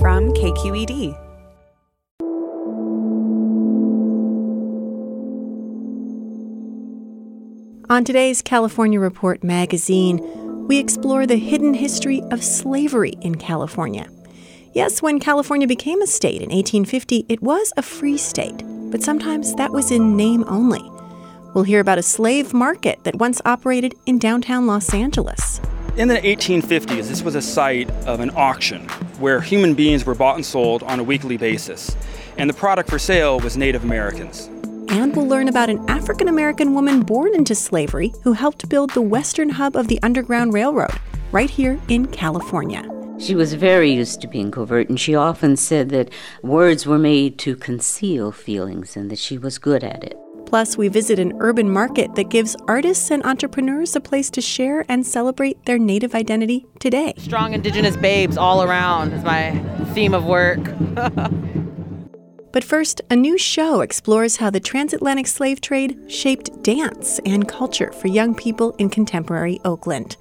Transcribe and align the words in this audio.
From 0.00 0.32
KQED. 0.34 1.14
On 7.88 8.04
today's 8.04 8.42
California 8.42 9.00
Report 9.00 9.42
magazine, 9.42 10.20
we 10.66 10.78
explore 10.78 11.26
the 11.26 11.36
hidden 11.36 11.72
history 11.72 12.20
of 12.30 12.44
slavery 12.44 13.14
in 13.22 13.36
California. 13.36 14.06
Yes, 14.74 15.00
when 15.00 15.18
California 15.18 15.66
became 15.66 16.02
a 16.02 16.06
state 16.06 16.42
in 16.42 16.50
1850, 16.50 17.24
it 17.30 17.40
was 17.42 17.72
a 17.78 17.82
free 17.82 18.18
state, 18.18 18.62
but 18.90 19.02
sometimes 19.02 19.54
that 19.54 19.72
was 19.72 19.90
in 19.90 20.14
name 20.14 20.44
only. 20.46 20.82
We'll 21.54 21.64
hear 21.64 21.80
about 21.80 21.98
a 21.98 22.02
slave 22.02 22.52
market 22.52 23.02
that 23.04 23.16
once 23.16 23.40
operated 23.46 23.94
in 24.04 24.18
downtown 24.18 24.66
Los 24.66 24.92
Angeles. 24.92 25.60
In 25.96 26.08
the 26.08 26.16
1850s, 26.16 27.08
this 27.08 27.22
was 27.22 27.36
a 27.36 27.40
site 27.40 27.90
of 28.04 28.20
an 28.20 28.30
auction 28.36 28.86
where 29.18 29.40
human 29.40 29.72
beings 29.72 30.04
were 30.04 30.14
bought 30.14 30.36
and 30.36 30.44
sold 30.44 30.82
on 30.82 31.00
a 31.00 31.02
weekly 31.02 31.38
basis, 31.38 31.96
and 32.36 32.50
the 32.50 32.54
product 32.54 32.90
for 32.90 32.98
sale 32.98 33.40
was 33.40 33.56
Native 33.56 33.82
Americans. 33.82 34.50
And 34.90 35.16
we'll 35.16 35.26
learn 35.26 35.48
about 35.48 35.70
an 35.70 35.82
African 35.88 36.28
American 36.28 36.74
woman 36.74 37.00
born 37.00 37.34
into 37.34 37.54
slavery 37.54 38.12
who 38.24 38.34
helped 38.34 38.68
build 38.68 38.90
the 38.90 39.00
western 39.00 39.48
hub 39.48 39.74
of 39.74 39.88
the 39.88 39.98
Underground 40.02 40.52
Railroad, 40.52 41.00
right 41.32 41.48
here 41.48 41.80
in 41.88 42.08
California. 42.08 42.86
She 43.18 43.34
was 43.34 43.54
very 43.54 43.90
used 43.90 44.20
to 44.20 44.28
being 44.28 44.50
covert, 44.50 44.90
and 44.90 45.00
she 45.00 45.14
often 45.14 45.56
said 45.56 45.88
that 45.88 46.10
words 46.42 46.84
were 46.84 46.98
made 46.98 47.38
to 47.38 47.56
conceal 47.56 48.32
feelings 48.32 48.98
and 48.98 49.10
that 49.10 49.18
she 49.18 49.38
was 49.38 49.56
good 49.56 49.82
at 49.82 50.04
it. 50.04 50.18
Plus, 50.46 50.78
we 50.78 50.88
visit 50.88 51.18
an 51.18 51.32
urban 51.40 51.68
market 51.68 52.14
that 52.14 52.30
gives 52.30 52.56
artists 52.66 53.10
and 53.10 53.22
entrepreneurs 53.24 53.94
a 53.96 54.00
place 54.00 54.30
to 54.30 54.40
share 54.40 54.84
and 54.88 55.06
celebrate 55.06 55.64
their 55.66 55.78
native 55.78 56.14
identity 56.14 56.64
today. 56.78 57.12
Strong 57.18 57.52
indigenous 57.52 57.96
babes 57.96 58.38
all 58.38 58.62
around 58.62 59.12
is 59.12 59.22
my 59.24 59.50
theme 59.92 60.14
of 60.14 60.24
work. 60.24 60.60
But 62.56 62.64
first, 62.64 63.02
a 63.10 63.16
new 63.16 63.36
show 63.36 63.82
explores 63.82 64.36
how 64.36 64.48
the 64.48 64.60
transatlantic 64.60 65.26
slave 65.26 65.60
trade 65.60 66.10
shaped 66.10 66.62
dance 66.62 67.20
and 67.26 67.46
culture 67.46 67.92
for 67.92 68.08
young 68.08 68.34
people 68.34 68.74
in 68.78 68.88
contemporary 68.88 69.60
Oakland. 69.62 70.16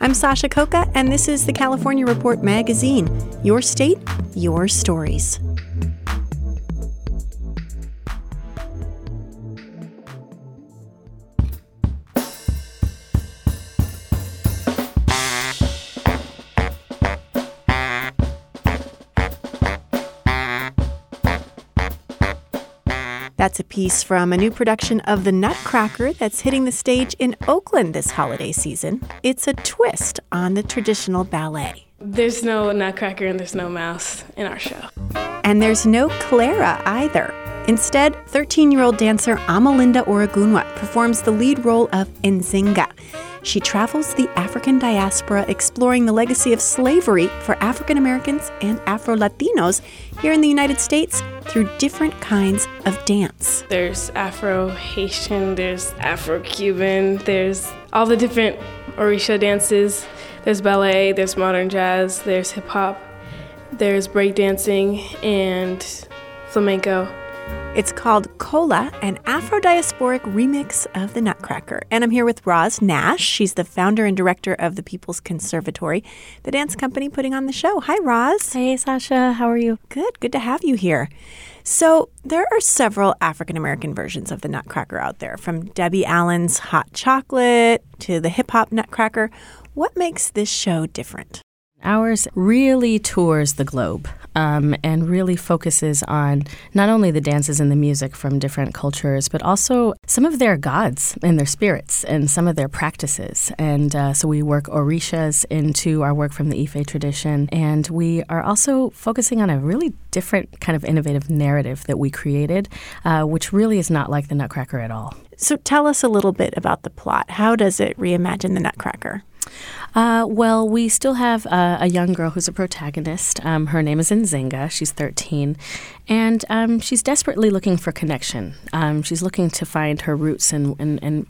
I'm 0.00 0.14
Sasha 0.14 0.48
Khokha, 0.48 0.88
and 0.94 1.10
this 1.10 1.26
is 1.26 1.46
the 1.46 1.52
California 1.52 2.06
Report 2.06 2.44
magazine. 2.44 3.08
Your 3.42 3.60
state, 3.60 3.98
your 4.36 4.68
stories. 4.68 5.40
That's 23.44 23.60
a 23.60 23.64
piece 23.64 24.02
from 24.02 24.32
a 24.32 24.38
new 24.38 24.50
production 24.50 25.00
of 25.00 25.24
The 25.24 25.30
Nutcracker 25.30 26.14
that's 26.14 26.40
hitting 26.40 26.64
the 26.64 26.72
stage 26.72 27.14
in 27.18 27.36
Oakland 27.46 27.92
this 27.92 28.12
holiday 28.12 28.52
season. 28.52 29.02
It's 29.22 29.46
a 29.46 29.52
twist 29.52 30.18
on 30.32 30.54
the 30.54 30.62
traditional 30.62 31.24
ballet. 31.24 31.84
There's 32.00 32.42
no 32.42 32.72
Nutcracker 32.72 33.26
and 33.26 33.38
there's 33.38 33.54
no 33.54 33.68
mouse 33.68 34.24
in 34.38 34.46
our 34.46 34.58
show. 34.58 34.80
And 35.44 35.60
there's 35.60 35.84
no 35.84 36.08
Clara 36.20 36.80
either. 36.86 37.34
Instead, 37.66 38.14
13 38.26 38.70
year 38.70 38.82
old 38.82 38.98
dancer 38.98 39.36
Amalinda 39.36 40.04
Orogunwa 40.04 40.64
performs 40.76 41.22
the 41.22 41.30
lead 41.30 41.64
role 41.64 41.88
of 41.92 42.08
Nzinga. 42.22 42.90
She 43.42 43.58
travels 43.60 44.14
the 44.14 44.28
African 44.38 44.78
diaspora 44.78 45.44
exploring 45.48 46.04
the 46.04 46.12
legacy 46.12 46.52
of 46.52 46.60
slavery 46.60 47.28
for 47.42 47.56
African 47.62 47.96
Americans 47.96 48.50
and 48.60 48.80
Afro 48.86 49.16
Latinos 49.16 49.80
here 50.20 50.32
in 50.32 50.40
the 50.40 50.48
United 50.48 50.78
States 50.78 51.22
through 51.42 51.68
different 51.78 52.18
kinds 52.20 52.66
of 52.84 53.02
dance. 53.04 53.64
There's 53.68 54.10
Afro 54.10 54.68
Haitian, 54.68 55.54
there's 55.54 55.92
Afro 56.00 56.40
Cuban, 56.40 57.16
there's 57.18 57.70
all 57.92 58.06
the 58.06 58.16
different 58.16 58.58
Orisha 58.96 59.38
dances. 59.40 60.06
There's 60.44 60.60
ballet, 60.60 61.12
there's 61.12 61.36
modern 61.36 61.70
jazz, 61.70 62.22
there's 62.22 62.50
hip 62.50 62.68
hop, 62.68 63.00
there's 63.72 64.06
breakdancing, 64.06 65.00
and 65.24 65.82
flamenco. 66.48 67.23
It's 67.74 67.90
called 67.90 68.38
Cola, 68.38 68.92
an 69.02 69.18
Afro 69.26 69.58
diasporic 69.58 70.20
remix 70.20 70.86
of 70.94 71.12
the 71.12 71.20
Nutcracker. 71.20 71.82
And 71.90 72.04
I'm 72.04 72.10
here 72.10 72.24
with 72.24 72.46
Roz 72.46 72.80
Nash. 72.80 73.20
She's 73.20 73.54
the 73.54 73.64
founder 73.64 74.06
and 74.06 74.16
director 74.16 74.54
of 74.54 74.76
the 74.76 74.82
People's 74.84 75.18
Conservatory, 75.18 76.04
the 76.44 76.52
dance 76.52 76.76
company 76.76 77.08
putting 77.08 77.34
on 77.34 77.46
the 77.46 77.52
show. 77.52 77.80
Hi, 77.80 77.98
Roz. 77.98 78.52
Hey, 78.52 78.76
Sasha. 78.76 79.32
How 79.32 79.50
are 79.50 79.58
you? 79.58 79.80
Good. 79.88 80.20
Good 80.20 80.30
to 80.32 80.38
have 80.38 80.62
you 80.62 80.76
here. 80.76 81.08
So, 81.64 82.10
there 82.24 82.46
are 82.52 82.60
several 82.60 83.16
African 83.20 83.56
American 83.56 83.92
versions 83.92 84.30
of 84.30 84.42
the 84.42 84.48
Nutcracker 84.48 84.98
out 84.98 85.18
there, 85.18 85.36
from 85.36 85.64
Debbie 85.64 86.06
Allen's 86.06 86.58
Hot 86.58 86.92
Chocolate 86.92 87.84
to 88.00 88.20
the 88.20 88.28
hip 88.28 88.52
hop 88.52 88.70
Nutcracker. 88.70 89.32
What 89.72 89.96
makes 89.96 90.30
this 90.30 90.48
show 90.48 90.86
different? 90.86 91.42
Ours 91.82 92.28
really 92.34 93.00
tours 93.00 93.54
the 93.54 93.64
globe 93.64 94.08
um, 94.34 94.74
and 94.82 95.08
really 95.08 95.36
focuses 95.36 96.02
on 96.04 96.44
not 96.72 96.88
only 96.88 97.10
the 97.10 97.20
dances 97.20 97.60
and 97.60 97.70
the 97.70 97.76
music 97.76 98.16
from 98.16 98.38
different 98.38 98.74
cultures, 98.74 99.28
but 99.28 99.42
also 99.42 99.94
some 100.06 100.24
of 100.24 100.38
their 100.38 100.56
gods 100.56 101.16
and 101.22 101.38
their 101.38 101.46
spirits 101.46 102.04
and 102.04 102.30
some 102.30 102.48
of 102.48 102.56
their 102.56 102.68
practices. 102.68 103.52
And 103.58 103.94
uh, 103.94 104.12
so 104.12 104.28
we 104.28 104.42
work 104.42 104.64
Orishas 104.64 105.44
into 105.50 106.02
our 106.02 106.14
work 106.14 106.32
from 106.32 106.50
the 106.50 106.62
Ife 106.62 106.86
tradition. 106.86 107.48
And 107.52 107.86
we 107.88 108.22
are 108.24 108.42
also 108.42 108.90
focusing 108.90 109.40
on 109.40 109.50
a 109.50 109.58
really 109.58 109.92
different 110.10 110.60
kind 110.60 110.76
of 110.76 110.84
innovative 110.84 111.30
narrative 111.30 111.84
that 111.84 111.98
we 111.98 112.10
created, 112.10 112.68
uh, 113.04 113.22
which 113.24 113.52
really 113.52 113.78
is 113.78 113.90
not 113.90 114.10
like 114.10 114.28
the 114.28 114.34
Nutcracker 114.34 114.78
at 114.78 114.90
all. 114.90 115.14
So 115.36 115.56
tell 115.56 115.86
us 115.86 116.02
a 116.02 116.08
little 116.08 116.32
bit 116.32 116.54
about 116.56 116.82
the 116.82 116.90
plot. 116.90 117.30
How 117.30 117.56
does 117.56 117.80
it 117.80 117.98
reimagine 117.98 118.54
the 118.54 118.60
Nutcracker? 118.60 119.22
Uh, 119.94 120.26
well, 120.28 120.68
we 120.68 120.88
still 120.88 121.14
have 121.14 121.46
uh, 121.46 121.78
a 121.80 121.86
young 121.86 122.12
girl 122.12 122.30
who's 122.30 122.48
a 122.48 122.52
protagonist. 122.52 123.44
Um, 123.44 123.68
her 123.68 123.82
name 123.82 124.00
is 124.00 124.10
Nzinga. 124.10 124.70
She's 124.70 124.90
13. 124.90 125.56
And 126.08 126.44
um, 126.48 126.80
she's 126.80 127.02
desperately 127.02 127.48
looking 127.50 127.76
for 127.76 127.92
connection. 127.92 128.54
Um, 128.72 129.02
she's 129.02 129.22
looking 129.22 129.50
to 129.50 129.64
find 129.64 130.00
her 130.02 130.16
roots 130.16 130.52
and, 130.52 130.74
and, 130.80 131.02
and 131.02 131.26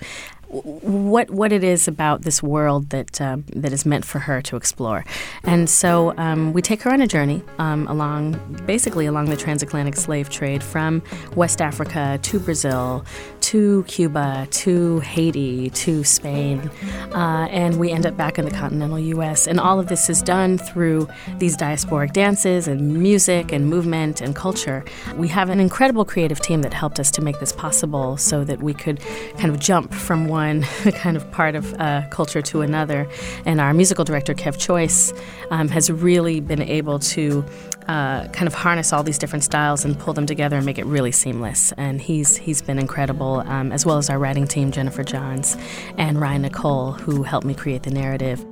what 0.62 1.30
what 1.30 1.52
it 1.52 1.64
is 1.64 1.88
about 1.88 2.22
this 2.22 2.42
world 2.42 2.90
that 2.90 3.20
um, 3.20 3.44
that 3.54 3.72
is 3.72 3.84
meant 3.84 4.04
for 4.04 4.20
her 4.20 4.40
to 4.42 4.56
explore, 4.56 5.04
and 5.42 5.68
so 5.68 6.16
um, 6.16 6.52
we 6.52 6.62
take 6.62 6.82
her 6.82 6.92
on 6.92 7.00
a 7.00 7.06
journey 7.06 7.42
um, 7.58 7.88
along 7.88 8.38
basically 8.64 9.06
along 9.06 9.26
the 9.26 9.36
transatlantic 9.36 9.96
slave 9.96 10.30
trade 10.30 10.62
from 10.62 11.02
West 11.34 11.60
Africa 11.60 12.20
to 12.22 12.38
Brazil, 12.38 13.04
to 13.44 13.84
Cuba, 13.84 14.48
to 14.50 15.00
Haiti, 15.00 15.68
to 15.68 16.02
Spain, 16.02 16.70
uh, 17.12 17.46
and 17.50 17.78
we 17.78 17.90
end 17.90 18.06
up 18.06 18.16
back 18.16 18.38
in 18.38 18.46
the 18.46 18.50
continental 18.50 18.98
U.S. 18.98 19.46
And 19.46 19.60
all 19.60 19.78
of 19.78 19.88
this 19.88 20.08
is 20.08 20.22
done 20.22 20.56
through 20.56 21.06
these 21.36 21.54
diasporic 21.54 22.14
dances 22.14 22.66
and 22.66 22.94
music 22.94 23.52
and 23.52 23.68
movement 23.68 24.22
and 24.22 24.34
culture. 24.34 24.82
We 25.16 25.28
have 25.28 25.50
an 25.50 25.60
incredible 25.60 26.06
creative 26.06 26.40
team 26.40 26.62
that 26.62 26.72
helped 26.72 26.98
us 26.98 27.10
to 27.10 27.20
make 27.20 27.38
this 27.38 27.52
possible, 27.52 28.16
so 28.16 28.44
that 28.44 28.62
we 28.62 28.72
could 28.72 29.00
kind 29.36 29.50
of 29.50 29.60
jump 29.60 29.92
from 29.92 30.26
one 30.26 30.62
kind 30.94 31.14
of 31.14 31.30
part 31.30 31.54
of 31.54 31.74
uh, 31.74 32.08
culture 32.08 32.40
to 32.40 32.62
another. 32.62 33.06
And 33.44 33.60
our 33.60 33.74
musical 33.74 34.06
director, 34.06 34.32
Kev 34.32 34.58
Choice, 34.58 35.12
um, 35.50 35.68
has 35.68 35.92
really 35.92 36.40
been 36.40 36.62
able 36.62 36.98
to 36.98 37.44
uh, 37.88 38.28
kind 38.28 38.46
of 38.46 38.54
harness 38.54 38.92
all 38.92 39.02
these 39.02 39.18
different 39.18 39.44
styles 39.44 39.84
and 39.84 39.98
pull 39.98 40.14
them 40.14 40.26
together 40.26 40.56
and 40.56 40.66
make 40.66 40.78
it 40.78 40.86
really 40.86 41.12
seamless. 41.12 41.72
And 41.72 42.00
he's 42.00 42.36
he's 42.36 42.62
been 42.62 42.78
incredible, 42.78 43.42
um, 43.46 43.72
as 43.72 43.84
well 43.84 43.98
as 43.98 44.10
our 44.10 44.18
writing 44.18 44.46
team, 44.46 44.72
Jennifer 44.72 45.04
Johns 45.04 45.56
and 45.98 46.20
Ryan 46.20 46.42
Nicole, 46.42 46.92
who 46.92 47.22
helped 47.22 47.46
me 47.46 47.54
create 47.54 47.82
the 47.82 47.90
narrative. 47.90 48.44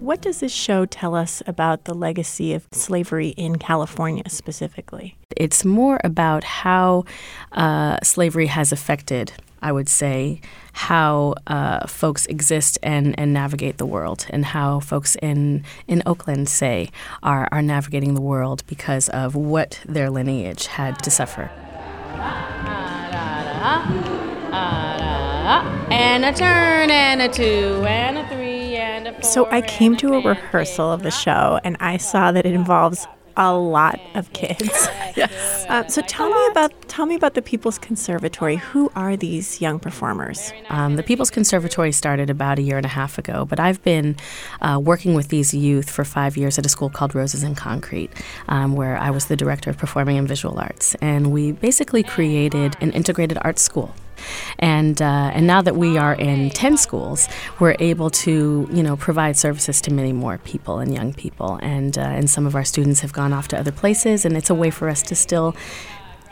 What 0.00 0.20
does 0.20 0.40
this 0.40 0.52
show 0.52 0.84
tell 0.84 1.14
us 1.14 1.44
about 1.46 1.84
the 1.84 1.94
legacy 1.94 2.54
of 2.54 2.66
slavery 2.72 3.28
in 3.28 3.58
California 3.58 4.28
specifically? 4.28 5.16
It's 5.36 5.64
more 5.64 6.00
about 6.02 6.42
how 6.42 7.04
uh, 7.52 7.98
slavery 8.02 8.46
has 8.46 8.72
affected 8.72 9.32
I 9.62 9.72
would 9.72 9.88
say, 9.88 10.40
how 10.72 11.34
uh, 11.46 11.86
folks 11.86 12.26
exist 12.26 12.78
and, 12.82 13.18
and 13.18 13.32
navigate 13.32 13.78
the 13.78 13.86
world, 13.86 14.26
and 14.30 14.44
how 14.44 14.80
folks 14.80 15.16
in, 15.22 15.64
in 15.86 16.02
Oakland, 16.04 16.48
say, 16.48 16.90
are, 17.22 17.48
are 17.52 17.62
navigating 17.62 18.14
the 18.14 18.20
world 18.20 18.64
because 18.66 19.08
of 19.10 19.34
what 19.34 19.80
their 19.86 20.10
lineage 20.10 20.66
had 20.66 21.02
to 21.04 21.10
suffer. 21.10 21.50
And 25.90 26.24
a 26.24 26.32
turn, 26.32 26.90
and 26.90 27.22
a 27.22 27.28
two, 27.28 27.84
and 27.86 28.18
a 28.18 28.28
three, 28.28 28.76
and 28.76 29.08
a 29.08 29.12
four. 29.12 29.22
So 29.22 29.50
I 29.50 29.60
came 29.62 29.96
to 29.98 30.14
a 30.14 30.20
rehearsal 30.20 30.90
of 30.90 31.02
the 31.02 31.10
show, 31.10 31.60
and 31.62 31.76
I 31.80 31.96
saw 31.96 32.32
that 32.32 32.46
it 32.46 32.54
involves 32.54 33.06
a 33.36 33.54
lot 33.54 34.00
of 34.14 34.32
kids. 34.32 34.88
yes. 35.16 35.66
Uh, 35.68 35.86
so 35.88 36.02
tell 36.02 36.28
me 36.30 36.46
about 36.50 36.72
tell 36.88 37.06
me 37.06 37.14
about 37.14 37.34
the 37.34 37.42
People's 37.42 37.78
Conservatory. 37.78 38.56
Who 38.56 38.90
are 38.94 39.16
these 39.16 39.60
young 39.60 39.78
performers? 39.78 40.52
Um, 40.68 40.96
the 40.96 41.02
People's 41.02 41.30
Conservatory 41.30 41.92
started 41.92 42.30
about 42.30 42.58
a 42.58 42.62
year 42.62 42.76
and 42.76 42.86
a 42.86 42.90
half 42.90 43.18
ago, 43.18 43.44
but 43.44 43.60
I've 43.60 43.82
been 43.82 44.16
uh, 44.60 44.80
working 44.82 45.14
with 45.14 45.28
these 45.28 45.52
youth 45.52 45.90
for 45.90 46.04
five 46.04 46.36
years 46.36 46.58
at 46.58 46.66
a 46.66 46.68
school 46.68 46.90
called 46.90 47.14
Roses 47.14 47.42
in 47.42 47.54
Concrete, 47.54 48.10
um, 48.48 48.74
where 48.74 48.96
I 48.96 49.10
was 49.10 49.26
the 49.26 49.36
director 49.36 49.70
of 49.70 49.78
performing 49.78 50.18
and 50.18 50.28
visual 50.28 50.58
arts, 50.58 50.94
and 50.96 51.32
we 51.32 51.52
basically 51.52 52.02
created 52.02 52.76
an 52.80 52.92
integrated 52.92 53.38
arts 53.42 53.62
school 53.62 53.94
and 54.58 55.00
uh, 55.00 55.30
and 55.34 55.46
now 55.46 55.62
that 55.62 55.76
we 55.76 55.98
are 55.98 56.14
in 56.14 56.50
ten 56.50 56.76
schools, 56.76 57.28
we're 57.60 57.76
able 57.78 58.10
to 58.10 58.68
you 58.70 58.82
know 58.82 58.96
provide 58.96 59.36
services 59.36 59.80
to 59.82 59.92
many 59.92 60.12
more 60.12 60.38
people 60.38 60.78
and 60.78 60.94
young 60.94 61.12
people, 61.12 61.58
and 61.62 61.98
uh, 61.98 62.02
and 62.02 62.30
some 62.30 62.46
of 62.46 62.54
our 62.54 62.64
students 62.64 63.00
have 63.00 63.12
gone 63.12 63.32
off 63.32 63.48
to 63.48 63.58
other 63.58 63.72
places, 63.72 64.24
and 64.24 64.36
it's 64.36 64.50
a 64.50 64.54
way 64.54 64.70
for 64.70 64.88
us 64.88 65.02
to 65.02 65.14
still 65.14 65.54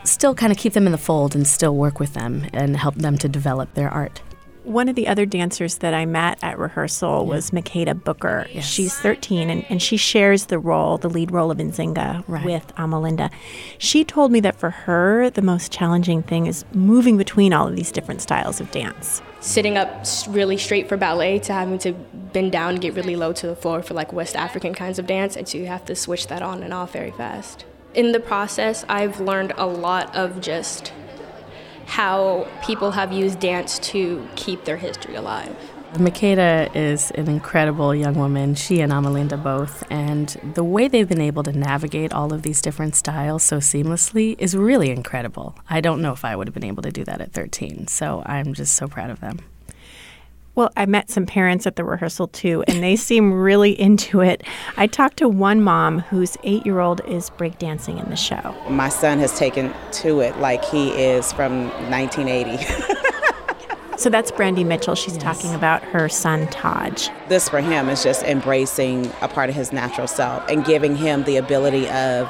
still 0.03 0.33
kind 0.33 0.51
of 0.51 0.57
keep 0.57 0.73
them 0.73 0.85
in 0.85 0.91
the 0.91 0.97
fold 0.97 1.35
and 1.35 1.47
still 1.47 1.75
work 1.75 1.99
with 1.99 2.13
them 2.13 2.45
and 2.53 2.75
help 2.77 2.95
them 2.95 3.17
to 3.17 3.29
develop 3.29 3.73
their 3.73 3.89
art. 3.89 4.21
One 4.63 4.89
of 4.89 4.95
the 4.95 5.07
other 5.07 5.25
dancers 5.25 5.79
that 5.79 5.93
I 5.93 6.05
met 6.05 6.37
at 6.43 6.59
rehearsal 6.59 7.23
yeah. 7.23 7.33
was 7.33 7.51
Makeda 7.51 8.03
Booker. 8.03 8.47
Yes. 8.53 8.65
She's 8.65 8.95
13 8.95 9.49
and, 9.49 9.65
and 9.69 9.81
she 9.81 9.97
shares 9.97 10.45
the 10.45 10.59
role, 10.59 10.97
the 10.97 11.09
lead 11.09 11.31
role 11.31 11.49
of 11.49 11.57
Nzinga 11.57 12.23
right. 12.27 12.45
with 12.45 12.73
Amalinda. 12.75 13.31
She 13.79 14.03
told 14.03 14.31
me 14.31 14.39
that 14.41 14.55
for 14.55 14.69
her, 14.69 15.29
the 15.31 15.41
most 15.41 15.71
challenging 15.71 16.21
thing 16.21 16.45
is 16.45 16.63
moving 16.73 17.17
between 17.17 17.53
all 17.53 17.67
of 17.67 17.75
these 17.75 17.91
different 17.91 18.21
styles 18.21 18.61
of 18.61 18.69
dance. 18.71 19.21
Sitting 19.39 19.77
up 19.77 20.05
really 20.29 20.57
straight 20.57 20.87
for 20.87 20.95
ballet 20.95 21.39
to 21.39 21.53
having 21.53 21.79
to 21.79 21.93
bend 21.93 22.51
down 22.51 22.73
and 22.73 22.81
get 22.81 22.93
really 22.93 23.15
low 23.15 23.33
to 23.33 23.47
the 23.47 23.55
floor 23.55 23.81
for 23.81 23.95
like 23.95 24.13
West 24.13 24.35
African 24.35 24.75
kinds 24.75 24.99
of 24.99 25.07
dance, 25.07 25.35
and 25.35 25.47
so 25.47 25.57
you 25.57 25.65
have 25.65 25.85
to 25.85 25.95
switch 25.95 26.27
that 26.27 26.43
on 26.43 26.61
and 26.61 26.73
off 26.73 26.93
very 26.93 27.11
fast. 27.11 27.65
In 27.93 28.11
the 28.11 28.19
process, 28.19 28.85
I've 28.87 29.19
learned 29.19 29.53
a 29.57 29.65
lot 29.65 30.15
of 30.15 30.39
just 30.39 30.93
how 31.91 32.47
people 32.63 32.91
have 32.91 33.11
used 33.11 33.37
dance 33.41 33.77
to 33.77 34.25
keep 34.37 34.63
their 34.63 34.77
history 34.77 35.13
alive. 35.13 35.53
Makeda 35.95 36.73
is 36.73 37.11
an 37.11 37.27
incredible 37.27 37.93
young 37.93 38.15
woman, 38.15 38.55
she 38.55 38.79
and 38.79 38.93
Amalinda 38.93 39.41
both, 39.43 39.83
and 39.91 40.29
the 40.53 40.63
way 40.63 40.87
they've 40.87 41.09
been 41.09 41.19
able 41.19 41.43
to 41.43 41.51
navigate 41.51 42.13
all 42.13 42.31
of 42.31 42.43
these 42.43 42.61
different 42.61 42.95
styles 42.95 43.43
so 43.43 43.57
seamlessly 43.57 44.37
is 44.39 44.55
really 44.55 44.89
incredible. 44.89 45.53
I 45.69 45.81
don't 45.81 46.01
know 46.01 46.13
if 46.13 46.23
I 46.23 46.33
would 46.33 46.47
have 46.47 46.53
been 46.53 46.63
able 46.63 46.83
to 46.83 46.91
do 46.91 47.03
that 47.03 47.19
at 47.19 47.33
13, 47.33 47.87
so 47.87 48.23
I'm 48.25 48.53
just 48.53 48.75
so 48.75 48.87
proud 48.87 49.09
of 49.09 49.19
them. 49.19 49.39
Well, 50.53 50.69
I 50.75 50.85
met 50.85 51.09
some 51.09 51.25
parents 51.25 51.65
at 51.65 51.77
the 51.77 51.83
rehearsal 51.83 52.27
too, 52.27 52.63
and 52.67 52.83
they 52.83 52.95
seem 52.95 53.31
really 53.33 53.79
into 53.79 54.19
it. 54.19 54.43
I 54.75 54.87
talked 54.87 55.17
to 55.17 55.29
one 55.29 55.61
mom 55.61 55.99
whose 55.99 56.37
eight 56.43 56.65
year 56.65 56.79
old 56.79 57.01
is 57.05 57.29
breakdancing 57.29 58.03
in 58.03 58.09
the 58.09 58.17
show. 58.17 58.55
My 58.69 58.89
son 58.89 59.19
has 59.19 59.37
taken 59.37 59.73
to 59.93 60.19
it 60.19 60.37
like 60.39 60.63
he 60.65 60.89
is 60.89 61.31
from 61.31 61.69
1980. 61.89 63.01
So 64.01 64.09
that's 64.09 64.31
Brandy 64.31 64.63
Mitchell. 64.63 64.95
She's 64.95 65.13
yes. 65.13 65.21
talking 65.21 65.53
about 65.53 65.83
her 65.83 66.09
son 66.09 66.47
Taj. 66.47 67.09
This 67.27 67.47
for 67.47 67.61
him 67.61 67.87
is 67.87 68.03
just 68.03 68.23
embracing 68.23 69.11
a 69.21 69.27
part 69.27 69.51
of 69.51 69.55
his 69.55 69.71
natural 69.71 70.07
self 70.07 70.43
and 70.49 70.65
giving 70.65 70.95
him 70.95 71.23
the 71.25 71.37
ability 71.37 71.87
of 71.87 72.27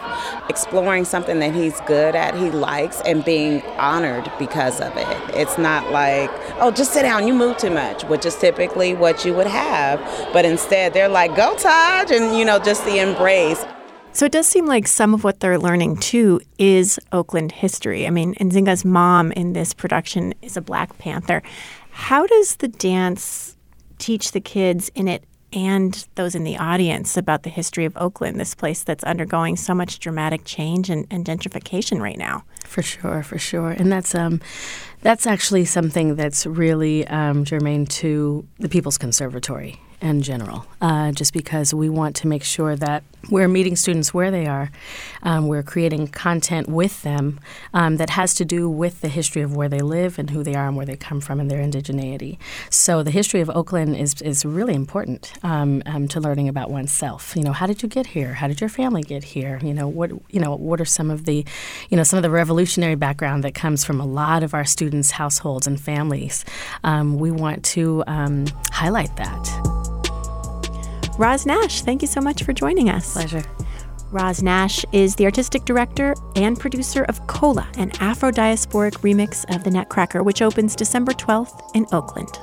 exploring 0.49 1.05
something 1.05 1.39
that 1.39 1.55
he's 1.55 1.79
good 1.87 2.13
at, 2.13 2.35
he 2.35 2.51
likes, 2.51 2.99
and 3.05 3.23
being 3.23 3.61
honored 3.77 4.29
because 4.37 4.81
of 4.81 4.97
it. 4.97 5.07
It's 5.33 5.57
not 5.57 5.91
like, 5.91 6.29
oh, 6.59 6.71
just 6.71 6.91
sit 6.91 7.03
down, 7.03 7.25
you 7.25 7.33
move 7.33 7.55
too 7.55 7.69
much, 7.69 8.03
which 8.03 8.25
is 8.25 8.35
typically 8.35 8.93
what 8.93 9.23
you 9.23 9.33
would 9.33 9.47
have. 9.47 10.01
But 10.33 10.43
instead, 10.43 10.91
they're 10.93 11.07
like, 11.07 11.37
go, 11.37 11.55
Taj, 11.55 12.11
and 12.11 12.37
you 12.37 12.43
know, 12.43 12.59
just 12.59 12.83
the 12.83 12.99
embrace. 12.99 13.63
So 14.13 14.25
it 14.25 14.31
does 14.31 14.47
seem 14.47 14.65
like 14.67 14.87
some 14.87 15.13
of 15.13 15.23
what 15.23 15.39
they're 15.39 15.57
learning 15.57 15.97
too 15.97 16.41
is 16.57 16.99
Oakland 17.11 17.51
history. 17.51 18.05
I 18.05 18.09
mean, 18.09 18.35
Nzinga's 18.35 18.83
mom 18.83 19.31
in 19.31 19.53
this 19.53 19.73
production 19.73 20.33
is 20.41 20.57
a 20.57 20.61
Black 20.61 20.97
Panther. 20.97 21.41
How 21.91 22.27
does 22.27 22.57
the 22.57 22.67
dance 22.67 23.55
teach 23.99 24.31
the 24.31 24.41
kids 24.41 24.89
in 24.95 25.07
it 25.07 25.23
and 25.53 26.07
those 26.15 26.35
in 26.35 26.43
the 26.43 26.57
audience 26.57 27.17
about 27.17 27.43
the 27.43 27.49
history 27.49 27.85
of 27.85 27.95
Oakland, 27.97 28.39
this 28.39 28.55
place 28.55 28.83
that's 28.83 29.03
undergoing 29.03 29.55
so 29.55 29.73
much 29.73 29.99
dramatic 29.99 30.45
change 30.45 30.89
and, 30.89 31.05
and 31.11 31.25
gentrification 31.25 32.01
right 32.01 32.17
now? 32.17 32.43
For 32.65 32.81
sure, 32.81 33.23
for 33.23 33.37
sure, 33.37 33.71
and 33.71 33.91
that's 33.91 34.15
um, 34.15 34.41
that's 35.01 35.27
actually 35.27 35.65
something 35.65 36.15
that's 36.15 36.45
really 36.45 37.07
um, 37.07 37.43
germane 37.43 37.85
to 37.87 38.47
the 38.59 38.69
People's 38.69 38.97
Conservatory 38.97 39.79
in 40.01 40.21
general, 40.21 40.65
uh, 40.81 41.11
just 41.11 41.33
because 41.33 41.73
we 41.73 41.89
want 41.89 42.15
to 42.17 42.27
make 42.27 42.43
sure 42.43 42.75
that 42.75 43.03
we're 43.29 43.47
meeting 43.47 43.75
students 43.75 44.13
where 44.13 44.31
they 44.31 44.47
are. 44.47 44.71
Um, 45.23 45.47
we're 45.47 45.63
creating 45.63 46.07
content 46.07 46.67
with 46.67 47.03
them 47.03 47.39
um, 47.73 47.97
that 47.97 48.11
has 48.11 48.33
to 48.35 48.45
do 48.45 48.69
with 48.69 49.01
the 49.01 49.07
history 49.07 49.41
of 49.41 49.55
where 49.55 49.69
they 49.69 49.79
live 49.79 50.17
and 50.17 50.29
who 50.29 50.43
they 50.43 50.55
are 50.55 50.67
and 50.67 50.75
where 50.75 50.85
they 50.85 50.95
come 50.95 51.21
from 51.21 51.39
and 51.39 51.49
their 51.49 51.63
indigeneity. 51.63 52.37
So 52.69 53.03
the 53.03 53.11
history 53.11 53.41
of 53.41 53.49
Oakland 53.49 53.95
is, 53.95 54.21
is 54.21 54.45
really 54.45 54.73
important 54.73 55.33
um, 55.43 55.83
um 55.85 56.07
to 56.09 56.19
learning 56.19 56.49
about 56.49 56.71
oneself. 56.71 57.35
You 57.35 57.43
know, 57.43 57.53
how 57.53 57.67
did 57.67 57.83
you 57.83 57.89
get 57.89 58.07
here? 58.07 58.33
How 58.33 58.47
did 58.47 58.59
your 58.59 58.69
family 58.69 59.03
get 59.03 59.23
here? 59.23 59.59
You 59.63 59.73
know, 59.73 59.87
what 59.87 60.11
you 60.29 60.39
know, 60.39 60.55
what 60.55 60.81
are 60.81 60.85
some 60.85 61.11
of 61.11 61.25
the, 61.25 61.45
you 61.89 61.97
know, 61.97 62.03
some 62.03 62.17
of 62.17 62.23
the 62.23 62.29
revolutionary 62.29 62.95
background 62.95 63.43
that 63.43 63.53
comes 63.53 63.83
from 63.83 63.99
a 63.99 64.05
lot 64.05 64.43
of 64.43 64.53
our 64.53 64.65
students' 64.65 65.11
households 65.11 65.67
and 65.67 65.79
families. 65.79 66.45
Um, 66.83 67.17
we 67.17 67.31
want 67.31 67.63
to 67.65 68.03
um, 68.07 68.45
highlight 68.71 69.15
that. 69.17 69.90
Roz 71.21 71.45
Nash, 71.45 71.81
thank 71.83 72.01
you 72.01 72.07
so 72.07 72.19
much 72.19 72.41
for 72.41 72.51
joining 72.51 72.89
us. 72.89 73.13
Pleasure. 73.13 73.43
Roz 74.09 74.41
Nash 74.41 74.83
is 74.91 75.13
the 75.13 75.25
artistic 75.25 75.65
director 75.65 76.15
and 76.35 76.59
producer 76.59 77.03
of 77.03 77.27
Cola, 77.27 77.69
an 77.77 77.91
Afro 77.99 78.31
diasporic 78.31 78.93
remix 79.01 79.45
of 79.55 79.63
The 79.63 79.69
Nutcracker, 79.69 80.23
which 80.23 80.41
opens 80.41 80.75
December 80.75 81.11
12th 81.11 81.75
in 81.75 81.85
Oakland. 81.91 82.39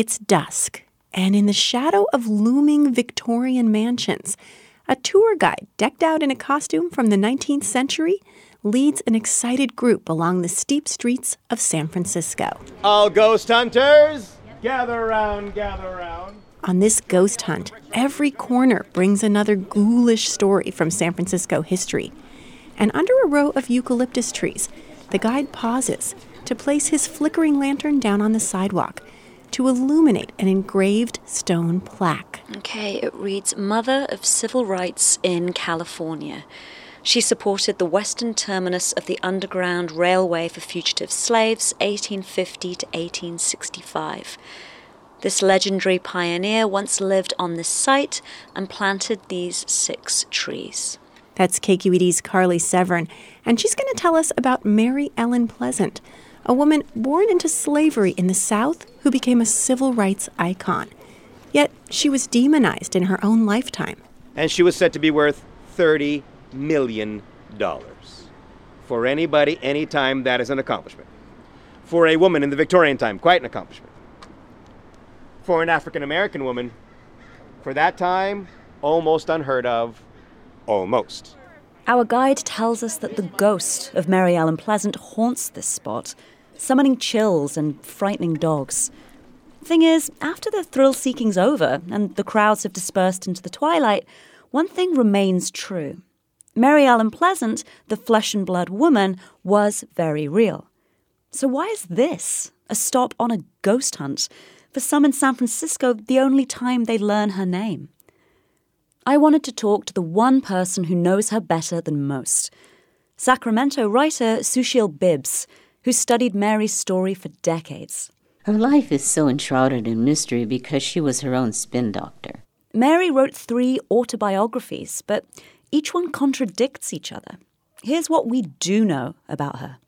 It's 0.00 0.16
dusk, 0.16 0.82
and 1.12 1.36
in 1.36 1.44
the 1.44 1.52
shadow 1.52 2.06
of 2.14 2.26
looming 2.26 2.94
Victorian 2.94 3.70
mansions, 3.70 4.34
a 4.88 4.96
tour 4.96 5.36
guide 5.36 5.66
decked 5.76 6.02
out 6.02 6.22
in 6.22 6.30
a 6.30 6.34
costume 6.34 6.88
from 6.88 7.08
the 7.08 7.16
19th 7.16 7.64
century 7.64 8.18
leads 8.62 9.02
an 9.02 9.14
excited 9.14 9.76
group 9.76 10.08
along 10.08 10.40
the 10.40 10.48
steep 10.48 10.88
streets 10.88 11.36
of 11.50 11.60
San 11.60 11.86
Francisco. 11.86 12.48
All 12.82 13.10
ghost 13.10 13.48
hunters, 13.48 14.36
gather 14.62 14.98
around, 14.98 15.54
gather 15.54 15.88
around. 15.88 16.36
On 16.64 16.78
this 16.78 17.02
ghost 17.02 17.42
hunt, 17.42 17.70
every 17.92 18.30
corner 18.30 18.86
brings 18.94 19.22
another 19.22 19.54
ghoulish 19.54 20.30
story 20.30 20.70
from 20.70 20.90
San 20.90 21.12
Francisco 21.12 21.60
history. 21.60 22.10
And 22.78 22.90
under 22.94 23.12
a 23.22 23.28
row 23.28 23.50
of 23.50 23.68
eucalyptus 23.68 24.32
trees, 24.32 24.70
the 25.10 25.18
guide 25.18 25.52
pauses 25.52 26.14
to 26.46 26.54
place 26.54 26.86
his 26.86 27.06
flickering 27.06 27.58
lantern 27.58 28.00
down 28.00 28.22
on 28.22 28.32
the 28.32 28.40
sidewalk 28.40 29.02
to 29.52 29.68
illuminate 29.68 30.32
an 30.38 30.48
engraved 30.48 31.18
stone 31.24 31.80
plaque. 31.80 32.40
Okay, 32.58 32.96
it 33.02 33.14
reads 33.14 33.56
Mother 33.56 34.06
of 34.08 34.24
Civil 34.24 34.66
Rights 34.66 35.18
in 35.22 35.52
California. 35.52 36.44
She 37.02 37.20
supported 37.20 37.78
the 37.78 37.86
western 37.86 38.34
terminus 38.34 38.92
of 38.92 39.06
the 39.06 39.18
Underground 39.22 39.92
Railway 39.92 40.48
for 40.48 40.60
Fugitive 40.60 41.10
Slaves, 41.10 41.72
1850 41.80 42.74
to 42.74 42.86
1865. 42.86 44.36
This 45.22 45.42
legendary 45.42 45.98
pioneer 45.98 46.66
once 46.66 47.00
lived 47.00 47.34
on 47.38 47.54
this 47.54 47.68
site 47.68 48.22
and 48.54 48.70
planted 48.70 49.20
these 49.28 49.64
six 49.68 50.26
trees. 50.30 50.98
That's 51.34 51.58
KQED's 51.58 52.20
Carly 52.20 52.58
Severn, 52.58 53.08
and 53.46 53.58
she's 53.58 53.74
going 53.74 53.88
to 53.88 54.00
tell 54.00 54.14
us 54.14 54.32
about 54.36 54.64
Mary 54.64 55.10
Ellen 55.16 55.48
Pleasant, 55.48 56.00
a 56.50 56.52
woman 56.52 56.82
born 56.96 57.30
into 57.30 57.48
slavery 57.48 58.10
in 58.16 58.26
the 58.26 58.34
South 58.34 58.84
who 59.02 59.10
became 59.12 59.40
a 59.40 59.46
civil 59.46 59.94
rights 59.94 60.28
icon. 60.36 60.88
Yet 61.52 61.70
she 61.90 62.08
was 62.08 62.26
demonized 62.26 62.96
in 62.96 63.04
her 63.04 63.24
own 63.24 63.46
lifetime. 63.46 64.02
And 64.34 64.50
she 64.50 64.64
was 64.64 64.74
said 64.74 64.92
to 64.94 64.98
be 64.98 65.12
worth 65.12 65.44
$30 65.76 66.24
million. 66.52 67.22
For 68.84 69.06
anybody, 69.06 69.60
anytime, 69.62 70.24
that 70.24 70.40
is 70.40 70.50
an 70.50 70.58
accomplishment. 70.58 71.06
For 71.84 72.08
a 72.08 72.16
woman 72.16 72.42
in 72.42 72.50
the 72.50 72.56
Victorian 72.56 72.98
time, 72.98 73.20
quite 73.20 73.42
an 73.42 73.46
accomplishment. 73.46 73.92
For 75.44 75.62
an 75.62 75.68
African 75.68 76.02
American 76.02 76.44
woman, 76.44 76.72
for 77.62 77.72
that 77.74 77.96
time, 77.96 78.48
almost 78.82 79.30
unheard 79.30 79.66
of. 79.66 80.02
Almost. 80.66 81.36
Our 81.86 82.04
guide 82.04 82.38
tells 82.38 82.82
us 82.82 82.96
that 82.98 83.14
the 83.14 83.22
ghost 83.22 83.94
of 83.94 84.08
Mary 84.08 84.34
Ellen 84.34 84.56
Pleasant 84.56 84.96
haunts 84.96 85.48
this 85.48 85.66
spot, 85.66 86.14
summoning 86.60 86.96
chills 86.98 87.56
and 87.56 87.80
frightening 87.84 88.34
dogs. 88.34 88.90
Thing 89.64 89.82
is, 89.82 90.10
after 90.20 90.50
the 90.50 90.62
thrill 90.62 90.92
seeking's 90.92 91.38
over 91.38 91.80
and 91.90 92.14
the 92.16 92.24
crowds 92.24 92.62
have 92.64 92.72
dispersed 92.72 93.26
into 93.26 93.42
the 93.42 93.50
twilight, 93.50 94.06
one 94.50 94.68
thing 94.68 94.94
remains 94.94 95.50
true. 95.50 96.02
Mary 96.54 96.84
Ellen 96.84 97.10
Pleasant, 97.10 97.64
the 97.88 97.96
flesh 97.96 98.34
and 98.34 98.44
blood 98.44 98.68
woman, 98.68 99.16
was 99.42 99.84
very 99.96 100.28
real. 100.28 100.66
So, 101.30 101.48
why 101.48 101.66
is 101.66 101.84
this 101.84 102.50
a 102.68 102.74
stop 102.74 103.14
on 103.18 103.30
a 103.30 103.44
ghost 103.62 103.96
hunt? 103.96 104.28
For 104.72 104.80
some 104.80 105.04
in 105.04 105.12
San 105.12 105.34
Francisco, 105.34 105.94
the 105.94 106.18
only 106.18 106.44
time 106.44 106.84
they 106.84 106.98
learn 106.98 107.30
her 107.30 107.46
name. 107.46 107.88
I 109.06 109.16
wanted 109.16 109.42
to 109.44 109.52
talk 109.52 109.86
to 109.86 109.94
the 109.94 110.02
one 110.02 110.40
person 110.40 110.84
who 110.84 110.94
knows 110.94 111.30
her 111.30 111.40
better 111.40 111.80
than 111.80 112.06
most 112.06 112.50
Sacramento 113.16 113.86
writer 113.86 114.38
Susheel 114.38 114.88
Bibbs, 114.98 115.46
who 115.84 115.92
studied 115.92 116.34
Mary's 116.34 116.72
story 116.72 117.14
for 117.14 117.28
decades. 117.42 118.10
Her 118.44 118.52
life 118.52 118.90
is 118.90 119.04
so 119.04 119.28
enshrouded 119.28 119.86
in 119.86 120.04
mystery 120.04 120.44
because 120.44 120.82
she 120.82 121.00
was 121.00 121.20
her 121.20 121.34
own 121.34 121.52
spin 121.52 121.92
doctor. 121.92 122.44
Mary 122.72 123.10
wrote 123.10 123.34
three 123.34 123.78
autobiographies, 123.90 125.02
but 125.02 125.24
each 125.70 125.92
one 125.92 126.10
contradicts 126.10 126.92
each 126.92 127.12
other. 127.12 127.38
Here's 127.82 128.10
what 128.10 128.28
we 128.28 128.42
do 128.42 128.84
know 128.84 129.14
about 129.28 129.58
her. 129.58 129.78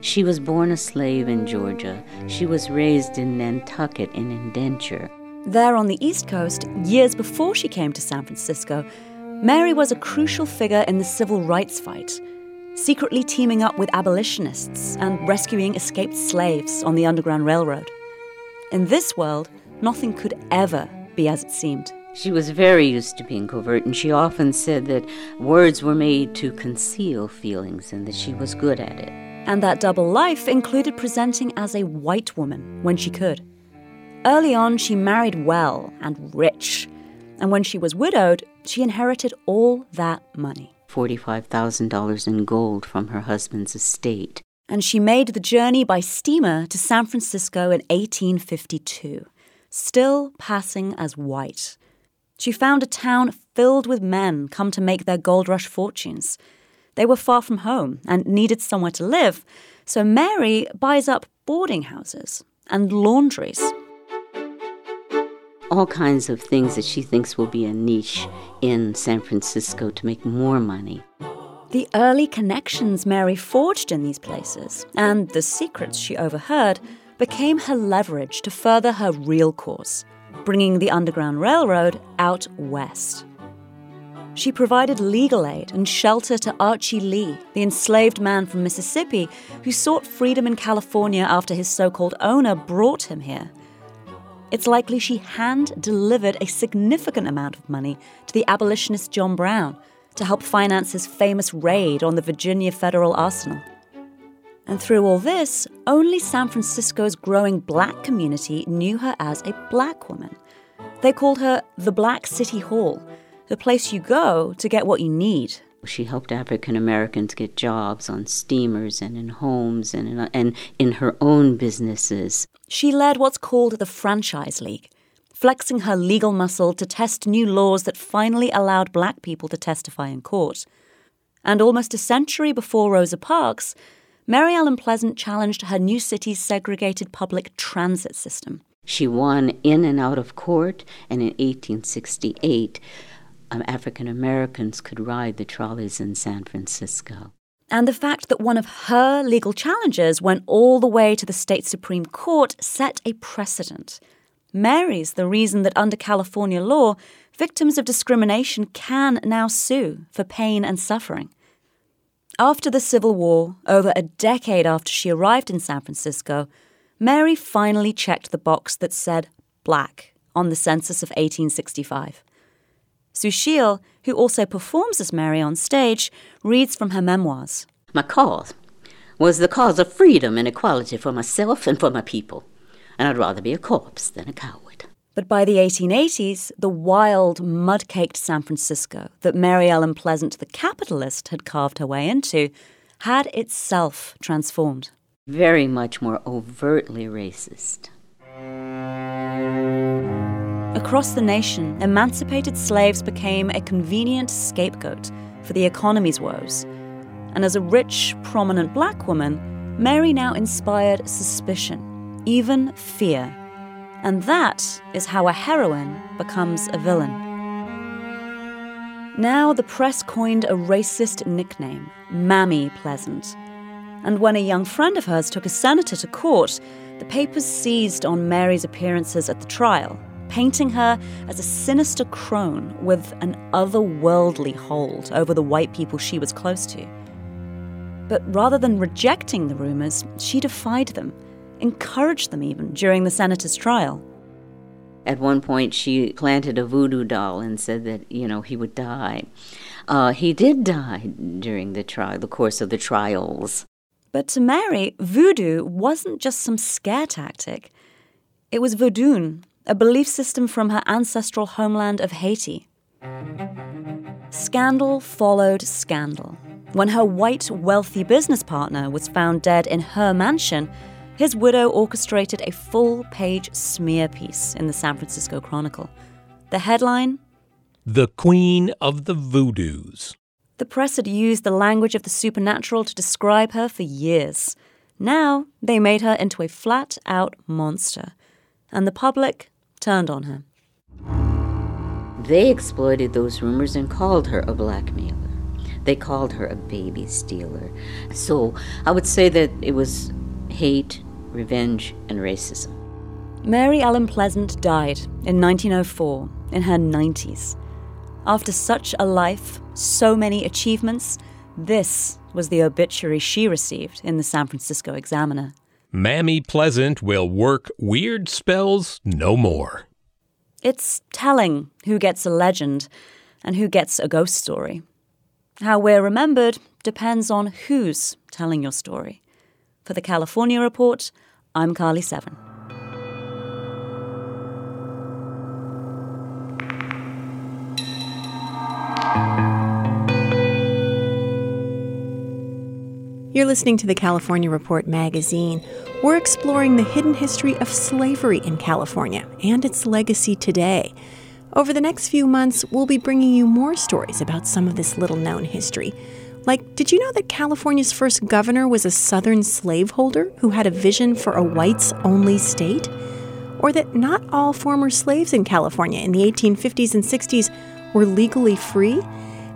She 0.00 0.22
was 0.22 0.38
born 0.38 0.70
a 0.70 0.76
slave 0.76 1.28
in 1.28 1.46
Georgia. 1.46 2.02
She 2.28 2.46
was 2.46 2.70
raised 2.70 3.18
in 3.18 3.38
Nantucket 3.38 4.12
in 4.12 4.30
indenture. 4.30 5.10
There 5.46 5.76
on 5.76 5.86
the 5.86 6.04
East 6.04 6.28
Coast, 6.28 6.64
years 6.84 7.14
before 7.14 7.54
she 7.54 7.68
came 7.68 7.92
to 7.92 8.00
San 8.00 8.24
Francisco, 8.24 8.84
Mary 9.42 9.72
was 9.72 9.92
a 9.92 9.96
crucial 9.96 10.46
figure 10.46 10.84
in 10.86 10.98
the 10.98 11.04
civil 11.04 11.42
rights 11.42 11.80
fight, 11.80 12.20
secretly 12.76 13.24
teaming 13.24 13.62
up 13.62 13.78
with 13.78 13.90
abolitionists 13.94 14.96
and 14.96 15.26
rescuing 15.26 15.74
escaped 15.74 16.14
slaves 16.14 16.82
on 16.82 16.94
the 16.94 17.06
Underground 17.06 17.44
Railroad. 17.44 17.90
In 18.70 18.86
this 18.86 19.16
world, 19.16 19.48
nothing 19.80 20.12
could 20.12 20.34
ever 20.50 20.88
be 21.16 21.26
as 21.26 21.42
it 21.42 21.50
seemed. 21.50 21.92
She 22.14 22.30
was 22.32 22.50
very 22.50 22.86
used 22.86 23.16
to 23.18 23.24
being 23.24 23.48
covert, 23.48 23.84
and 23.84 23.96
she 23.96 24.10
often 24.12 24.52
said 24.52 24.86
that 24.86 25.08
words 25.38 25.82
were 25.82 25.94
made 25.94 26.34
to 26.36 26.52
conceal 26.52 27.28
feelings 27.28 27.92
and 27.92 28.06
that 28.06 28.14
she 28.14 28.34
was 28.34 28.54
good 28.54 28.80
at 28.80 28.98
it. 28.98 29.08
And 29.08 29.62
that 29.62 29.80
double 29.80 30.10
life 30.10 30.48
included 30.48 30.96
presenting 30.96 31.52
as 31.56 31.74
a 31.74 31.84
white 31.84 32.36
woman 32.36 32.82
when 32.82 32.96
she 32.96 33.10
could. 33.10 33.46
Early 34.24 34.54
on, 34.54 34.76
she 34.76 34.94
married 34.94 35.46
well 35.46 35.92
and 36.00 36.34
rich. 36.34 36.88
And 37.38 37.50
when 37.50 37.62
she 37.62 37.78
was 37.78 37.94
widowed, 37.94 38.44
she 38.64 38.82
inherited 38.82 39.32
all 39.46 39.86
that 39.92 40.22
money 40.36 40.75
$45,000 40.88 42.26
in 42.26 42.44
gold 42.44 42.86
from 42.86 43.08
her 43.08 43.20
husband's 43.20 43.74
estate. 43.74 44.42
And 44.68 44.82
she 44.82 44.98
made 44.98 45.28
the 45.28 45.40
journey 45.40 45.84
by 45.84 46.00
steamer 46.00 46.66
to 46.66 46.78
San 46.78 47.06
Francisco 47.06 47.70
in 47.70 47.82
1852, 47.88 49.26
still 49.70 50.32
passing 50.38 50.94
as 50.98 51.16
white. 51.16 51.76
She 52.38 52.52
found 52.52 52.82
a 52.82 52.86
town 52.86 53.32
filled 53.54 53.86
with 53.86 54.02
men 54.02 54.48
come 54.48 54.70
to 54.72 54.80
make 54.80 55.04
their 55.04 55.18
gold 55.18 55.48
rush 55.48 55.66
fortunes. 55.66 56.36
They 56.96 57.06
were 57.06 57.16
far 57.16 57.42
from 57.42 57.58
home 57.58 58.00
and 58.06 58.26
needed 58.26 58.60
somewhere 58.60 58.90
to 58.92 59.06
live, 59.06 59.44
so 59.84 60.02
Mary 60.02 60.66
buys 60.78 61.08
up 61.08 61.26
boarding 61.46 61.82
houses 61.82 62.44
and 62.68 62.92
laundries. 62.92 63.60
All 65.70 65.86
kinds 65.86 66.30
of 66.30 66.40
things 66.40 66.76
that 66.76 66.84
she 66.84 67.02
thinks 67.02 67.36
will 67.36 67.46
be 67.46 67.64
a 67.64 67.72
niche 67.72 68.28
in 68.62 68.94
San 68.94 69.20
Francisco 69.20 69.90
to 69.90 70.06
make 70.06 70.24
more 70.24 70.60
money. 70.60 71.02
The 71.70 71.88
early 71.94 72.26
connections 72.26 73.04
Mary 73.04 73.34
forged 73.34 73.90
in 73.90 74.04
these 74.04 74.18
places 74.18 74.86
and 74.96 75.28
the 75.30 75.42
secrets 75.42 75.98
she 75.98 76.16
overheard 76.16 76.78
became 77.18 77.58
her 77.58 77.74
leverage 77.74 78.42
to 78.42 78.50
further 78.50 78.92
her 78.92 79.10
real 79.10 79.52
cause 79.52 80.04
bringing 80.44 80.78
the 80.78 80.90
Underground 80.90 81.40
Railroad 81.40 82.00
out 82.18 82.46
west. 82.56 83.26
She 84.34 84.52
provided 84.52 85.00
legal 85.00 85.46
aid 85.46 85.72
and 85.72 85.88
shelter 85.88 86.36
to 86.38 86.54
Archie 86.60 87.00
Lee, 87.00 87.38
the 87.54 87.62
enslaved 87.62 88.20
man 88.20 88.46
from 88.46 88.62
Mississippi 88.62 89.28
who 89.64 89.72
sought 89.72 90.06
freedom 90.06 90.46
in 90.46 90.56
California 90.56 91.24
after 91.24 91.54
his 91.54 91.68
so 91.68 91.90
called 91.90 92.14
owner 92.20 92.54
brought 92.54 93.04
him 93.04 93.20
here. 93.20 93.50
It's 94.50 94.66
likely 94.68 95.00
she 95.00 95.16
hand 95.16 95.72
delivered 95.80 96.36
a 96.40 96.46
significant 96.46 97.26
amount 97.26 97.56
of 97.56 97.68
money 97.68 97.98
to 98.26 98.34
the 98.34 98.44
abolitionist 98.46 99.10
John 99.10 99.34
Brown 99.34 99.76
to 100.14 100.24
help 100.24 100.42
finance 100.42 100.92
his 100.92 101.06
famous 101.06 101.52
raid 101.52 102.02
on 102.02 102.14
the 102.14 102.22
Virginia 102.22 102.70
Federal 102.70 103.12
Arsenal. 103.14 103.60
And 104.66 104.80
through 104.80 105.04
all 105.04 105.18
this, 105.18 105.66
only 105.86 106.18
San 106.18 106.48
Francisco's 106.48 107.16
growing 107.16 107.60
black 107.60 108.04
community 108.04 108.64
knew 108.66 108.98
her 108.98 109.16
as 109.18 109.42
a 109.42 109.68
black 109.70 110.08
woman. 110.08 110.34
They 111.02 111.12
called 111.12 111.38
her 111.38 111.62
the 111.76 111.92
Black 111.92 112.26
City 112.26 112.60
Hall, 112.60 113.02
the 113.48 113.56
place 113.56 113.92
you 113.92 114.00
go 114.00 114.54
to 114.54 114.68
get 114.68 114.86
what 114.86 115.00
you 115.00 115.08
need. 115.08 115.56
She 115.86 116.04
helped 116.04 116.32
African 116.32 116.76
Americans 116.76 117.34
get 117.34 117.56
jobs 117.56 118.10
on 118.10 118.26
steamers 118.26 119.00
and 119.00 119.16
in 119.16 119.28
homes 119.28 119.94
and 119.94 120.08
in, 120.08 120.18
and 120.32 120.56
in 120.78 120.92
her 120.92 121.16
own 121.20 121.56
businesses. 121.56 122.46
She 122.68 122.92
led 122.92 123.16
what's 123.16 123.38
called 123.38 123.78
the 123.78 123.86
Franchise 123.86 124.60
League, 124.60 124.90
flexing 125.32 125.80
her 125.80 125.96
legal 125.96 126.32
muscle 126.32 126.72
to 126.74 126.86
test 126.86 127.26
new 127.26 127.46
laws 127.46 127.84
that 127.84 127.96
finally 127.96 128.50
allowed 128.50 128.92
black 128.92 129.22
people 129.22 129.48
to 129.48 129.56
testify 129.56 130.08
in 130.08 130.20
court. 130.20 130.64
And 131.44 131.62
almost 131.62 131.94
a 131.94 131.98
century 131.98 132.52
before 132.52 132.92
Rosa 132.92 133.16
Parks, 133.16 133.74
Mary 134.26 134.54
Ellen 134.54 134.76
Pleasant 134.76 135.16
challenged 135.16 135.62
her 135.62 135.78
new 135.78 136.00
city's 136.00 136.40
segregated 136.40 137.12
public 137.12 137.56
transit 137.56 138.16
system. 138.16 138.60
She 138.84 139.06
won 139.06 139.50
in 139.62 139.84
and 139.84 140.00
out 140.00 140.18
of 140.18 140.36
court, 140.36 140.84
and 141.10 141.20
in 141.20 141.28
1868, 141.38 142.78
um, 142.78 142.82
Um, 143.50 143.62
African 143.66 144.08
Americans 144.08 144.80
could 144.80 145.00
ride 145.00 145.36
the 145.36 145.44
trolleys 145.44 146.00
in 146.00 146.14
San 146.14 146.44
Francisco. 146.44 147.32
And 147.70 147.88
the 147.88 147.92
fact 147.92 148.28
that 148.28 148.40
one 148.40 148.56
of 148.56 148.66
her 148.86 149.22
legal 149.22 149.52
challenges 149.52 150.22
went 150.22 150.44
all 150.46 150.78
the 150.78 150.86
way 150.86 151.14
to 151.16 151.26
the 151.26 151.32
state 151.32 151.66
Supreme 151.66 152.06
Court 152.06 152.56
set 152.60 153.00
a 153.04 153.12
precedent. 153.14 153.98
Mary's 154.52 155.14
the 155.14 155.26
reason 155.26 155.62
that 155.62 155.76
under 155.76 155.96
California 155.96 156.62
law, 156.62 156.94
victims 157.36 157.76
of 157.76 157.84
discrimination 157.84 158.66
can 158.66 159.20
now 159.24 159.48
sue 159.48 160.06
for 160.12 160.24
pain 160.24 160.64
and 160.64 160.78
suffering. 160.78 161.28
After 162.38 162.70
the 162.70 162.80
Civil 162.80 163.14
War, 163.14 163.56
over 163.66 163.92
a 163.96 164.02
decade 164.02 164.66
after 164.66 164.92
she 164.92 165.10
arrived 165.10 165.50
in 165.50 165.58
San 165.58 165.80
Francisco, 165.80 166.48
Mary 167.00 167.34
finally 167.34 167.92
checked 167.92 168.30
the 168.30 168.38
box 168.38 168.76
that 168.76 168.92
said 168.92 169.28
black 169.64 170.14
on 170.34 170.50
the 170.50 170.56
census 170.56 171.02
of 171.02 171.10
1865. 171.10 172.22
Susheel, 173.16 173.80
who 174.04 174.12
also 174.12 174.44
performs 174.44 175.00
as 175.00 175.12
Mary 175.12 175.40
on 175.40 175.56
stage, 175.56 176.12
reads 176.44 176.76
from 176.76 176.90
her 176.90 177.00
memoirs. 177.00 177.66
My 177.94 178.02
cause 178.02 178.52
was 179.18 179.38
the 179.38 179.48
cause 179.48 179.78
of 179.78 179.90
freedom 179.90 180.36
and 180.36 180.46
equality 180.46 180.98
for 180.98 181.12
myself 181.12 181.66
and 181.66 181.80
for 181.80 181.90
my 181.90 182.02
people, 182.02 182.44
and 182.98 183.08
I'd 183.08 183.16
rather 183.16 183.40
be 183.40 183.54
a 183.54 183.58
corpse 183.58 184.10
than 184.10 184.28
a 184.28 184.34
coward. 184.34 184.84
But 185.14 185.28
by 185.28 185.46
the 185.46 185.56
1880s, 185.56 186.52
the 186.58 186.68
wild, 186.68 187.42
mud 187.42 187.88
caked 187.88 188.18
San 188.18 188.42
Francisco 188.42 189.08
that 189.22 189.34
Mary 189.34 189.70
Ellen 189.70 189.94
Pleasant, 189.94 190.38
the 190.38 190.44
capitalist, 190.44 191.28
had 191.28 191.46
carved 191.46 191.78
her 191.78 191.86
way 191.86 192.06
into 192.06 192.50
had 193.00 193.26
itself 193.32 194.14
transformed. 194.20 194.90
Very 195.26 195.66
much 195.66 196.02
more 196.02 196.20
overtly 196.26 197.06
racist. 197.06 197.88
Across 200.76 201.14
the 201.14 201.22
nation, 201.22 201.80
emancipated 201.80 202.58
slaves 202.58 203.02
became 203.02 203.48
a 203.48 203.62
convenient 203.62 204.28
scapegoat 204.28 205.10
for 205.42 205.54
the 205.54 205.64
economy's 205.64 206.20
woes. 206.20 206.64
And 207.32 207.46
as 207.46 207.56
a 207.56 207.62
rich, 207.62 208.14
prominent 208.22 208.74
black 208.74 209.06
woman, 209.08 209.40
Mary 209.82 210.12
now 210.12 210.34
inspired 210.34 211.08
suspicion 211.08 212.22
even 212.26 212.72
fear. 212.74 213.34
And 214.02 214.22
that 214.24 214.82
is 214.92 215.06
how 215.06 215.28
a 215.28 215.32
heroine 215.32 215.98
becomes 216.18 216.68
a 216.74 216.78
villain. 216.78 217.12
Now 219.16 219.54
the 219.54 219.62
press 219.62 220.02
coined 220.02 220.44
a 220.44 220.52
racist 220.52 221.26
nickname, 221.26 221.90
Mammy 222.10 222.68
Pleasant. 222.82 223.34
And 224.04 224.18
when 224.18 224.36
a 224.36 224.40
young 224.40 224.66
friend 224.66 224.98
of 224.98 225.06
hers 225.06 225.30
took 225.30 225.46
a 225.46 225.48
senator 225.48 225.96
to 225.96 226.06
court, 226.06 226.60
the 226.98 227.06
papers 227.06 227.46
seized 227.46 228.04
on 228.04 228.28
Mary's 228.28 228.64
appearances 228.64 229.30
at 229.30 229.40
the 229.40 229.46
trial, 229.46 229.98
painting 230.36 230.68
her 230.68 231.00
as 231.28 231.38
a 231.38 231.42
sinister 231.42 232.04
crone 232.04 232.76
with 232.84 233.14
an 233.22 233.34
otherworldly 233.54 234.54
hold 234.54 235.10
over 235.12 235.32
the 235.32 235.42
white 235.42 235.72
people 235.72 235.98
she 235.98 236.18
was 236.18 236.30
close 236.30 236.66
to. 236.66 236.86
But 238.06 238.20
rather 238.34 238.58
than 238.58 238.78
rejecting 238.78 239.48
the 239.48 239.54
rumors, 239.54 240.04
she 240.18 240.38
defied 240.38 240.88
them, 240.88 241.14
encouraged 241.60 242.32
them 242.32 242.42
even 242.42 242.74
during 242.74 243.04
the 243.04 243.10
senator's 243.10 243.56
trial. 243.56 244.02
At 245.06 245.20
one 245.20 245.40
point, 245.40 245.72
she 245.72 246.12
planted 246.12 246.58
a 246.58 246.66
voodoo 246.66 247.04
doll 247.04 247.40
and 247.40 247.58
said 247.58 247.84
that, 247.84 248.02
you 248.12 248.28
know, 248.28 248.42
he 248.42 248.58
would 248.58 248.74
die. 248.74 249.22
Uh, 249.88 250.12
he 250.12 250.34
did 250.34 250.64
die 250.64 251.12
during 251.38 251.72
the 251.72 251.82
trial, 251.82 252.18
the 252.18 252.28
course 252.28 252.60
of 252.60 252.68
the 252.68 252.76
trials. 252.76 253.64
But 254.12 254.28
to 254.28 254.40
Mary, 254.40 254.96
voodoo 254.98 255.64
wasn't 255.64 256.20
just 256.20 256.40
some 256.40 256.58
scare 256.58 257.06
tactic. 257.06 257.72
It 258.52 258.60
was 258.60 258.76
Vodun, 258.76 259.44
a 259.66 259.74
belief 259.74 260.06
system 260.06 260.46
from 260.46 260.70
her 260.70 260.82
ancestral 260.86 261.46
homeland 261.46 262.00
of 262.00 262.12
Haiti. 262.12 262.68
Scandal 264.30 265.00
followed 265.00 265.62
scandal. 265.62 266.36
When 266.72 266.88
her 266.88 267.04
white, 267.04 267.50
wealthy 267.50 268.04
business 268.04 268.42
partner 268.42 268.90
was 268.90 269.08
found 269.08 269.42
dead 269.42 269.66
in 269.66 269.80
her 269.80 270.12
mansion, 270.12 270.70
his 271.16 271.34
widow 271.34 271.68
orchestrated 271.70 272.42
a 272.42 272.52
full 272.52 273.04
page 273.10 273.52
smear 273.54 274.08
piece 274.08 274.54
in 274.54 274.66
the 274.66 274.72
San 274.72 274.96
Francisco 274.96 275.40
Chronicle. 275.40 275.88
The 276.50 276.58
headline 276.60 277.18
The 277.84 278.08
Queen 278.08 278.72
of 278.80 279.06
the 279.06 279.14
Voodoos. 279.14 280.14
The 280.58 280.64
press 280.64 280.96
had 280.96 281.06
used 281.06 281.44
the 281.44 281.50
language 281.50 281.94
of 281.94 282.02
the 282.02 282.10
supernatural 282.10 282.84
to 282.84 282.94
describe 282.94 283.52
her 283.52 283.68
for 283.68 283.82
years. 283.82 284.54
Now 284.98 285.46
they 285.60 285.78
made 285.78 286.02
her 286.02 286.14
into 286.14 286.42
a 286.42 286.48
flat 286.48 286.98
out 287.06 287.34
monster, 287.46 288.12
and 288.70 288.86
the 288.86 288.92
public 288.92 289.50
turned 289.86 290.10
on 290.10 290.24
her. 290.24 290.42
They 292.24 292.50
exploited 292.50 293.12
those 293.12 293.40
rumors 293.40 293.76
and 293.76 293.88
called 293.88 294.26
her 294.26 294.40
a 294.48 294.52
blackmailer. 294.52 295.30
They 295.84 295.94
called 295.94 296.32
her 296.32 296.46
a 296.48 296.56
baby 296.56 297.06
stealer. 297.06 297.70
So 298.12 298.52
I 298.84 298.90
would 298.90 299.06
say 299.06 299.28
that 299.28 299.50
it 299.62 299.76
was 299.76 300.12
hate, 300.48 301.04
revenge, 301.30 301.94
and 302.08 302.18
racism. 302.18 302.72
Mary 303.44 303.80
Ellen 303.80 304.08
Pleasant 304.08 304.60
died 304.60 304.98
in 305.24 305.40
1904 305.40 306.28
in 306.50 306.62
her 306.62 306.78
90s. 306.78 307.56
After 308.26 308.50
such 308.50 308.92
a 308.98 309.06
life, 309.06 309.60
so 309.74 310.16
many 310.16 310.44
achievements, 310.44 311.16
this 311.56 312.18
was 312.34 312.48
the 312.48 312.64
obituary 312.64 313.20
she 313.20 313.46
received 313.46 314.00
in 314.02 314.16
the 314.16 314.24
San 314.24 314.48
Francisco 314.48 314.94
Examiner. 314.94 315.54
Mammy 315.96 316.42
Pleasant 316.42 317.00
will 317.00 317.26
work 317.26 317.70
weird 317.78 318.28
spells 318.28 319.00
no 319.02 319.34
more. 319.34 319.84
It's 320.62 321.00
telling 321.10 321.70
who 321.86 321.98
gets 321.98 322.26
a 322.26 322.30
legend 322.30 322.88
and 323.42 323.56
who 323.56 323.66
gets 323.66 323.98
a 323.98 324.06
ghost 324.06 324.34
story. 324.34 324.82
How 325.62 325.78
we're 325.78 326.02
remembered 326.02 326.58
depends 326.82 327.30
on 327.30 327.46
who's 327.46 328.18
telling 328.30 328.62
your 328.62 328.72
story. 328.72 329.22
For 329.86 329.94
the 329.94 330.02
California 330.02 330.60
Report, 330.60 331.10
I'm 331.54 331.72
Carly 331.72 332.02
Severn. 332.02 332.45
You're 343.36 343.44
listening 343.44 343.76
to 343.76 343.86
the 343.86 343.94
California 343.94 344.48
Report 344.48 344.86
magazine. 344.86 345.62
We're 346.02 346.16
exploring 346.16 346.76
the 346.76 346.82
hidden 346.82 347.12
history 347.12 347.54
of 347.58 347.68
slavery 347.68 348.38
in 348.38 348.56
California 348.56 349.28
and 349.42 349.62
its 349.62 349.84
legacy 349.84 350.34
today. 350.34 350.94
Over 351.52 351.74
the 351.74 351.82
next 351.82 352.08
few 352.08 352.26
months, 352.26 352.64
we'll 352.70 352.86
be 352.86 352.96
bringing 352.96 353.34
you 353.34 353.46
more 353.46 353.76
stories 353.76 354.22
about 354.22 354.46
some 354.46 354.66
of 354.66 354.76
this 354.76 354.96
little 354.96 355.18
known 355.18 355.44
history. 355.44 355.92
Like, 356.46 356.76
did 356.76 356.90
you 356.90 356.98
know 356.98 357.12
that 357.12 357.28
California's 357.28 357.92
first 357.92 358.24
governor 358.24 358.66
was 358.66 358.86
a 358.86 358.90
Southern 358.90 359.42
slaveholder 359.42 360.32
who 360.38 360.48
had 360.48 360.66
a 360.66 360.70
vision 360.70 361.14
for 361.14 361.34
a 361.34 361.44
whites 361.44 361.92
only 362.04 362.38
state? 362.38 362.88
Or 363.58 363.70
that 363.70 363.94
not 363.94 364.22
all 364.32 364.54
former 364.54 364.88
slaves 364.88 365.34
in 365.34 365.44
California 365.44 366.00
in 366.00 366.12
the 366.12 366.20
1850s 366.20 366.94
and 366.94 367.04
60s 367.04 367.54
were 367.92 368.06
legally 368.06 368.56
free? 368.56 369.02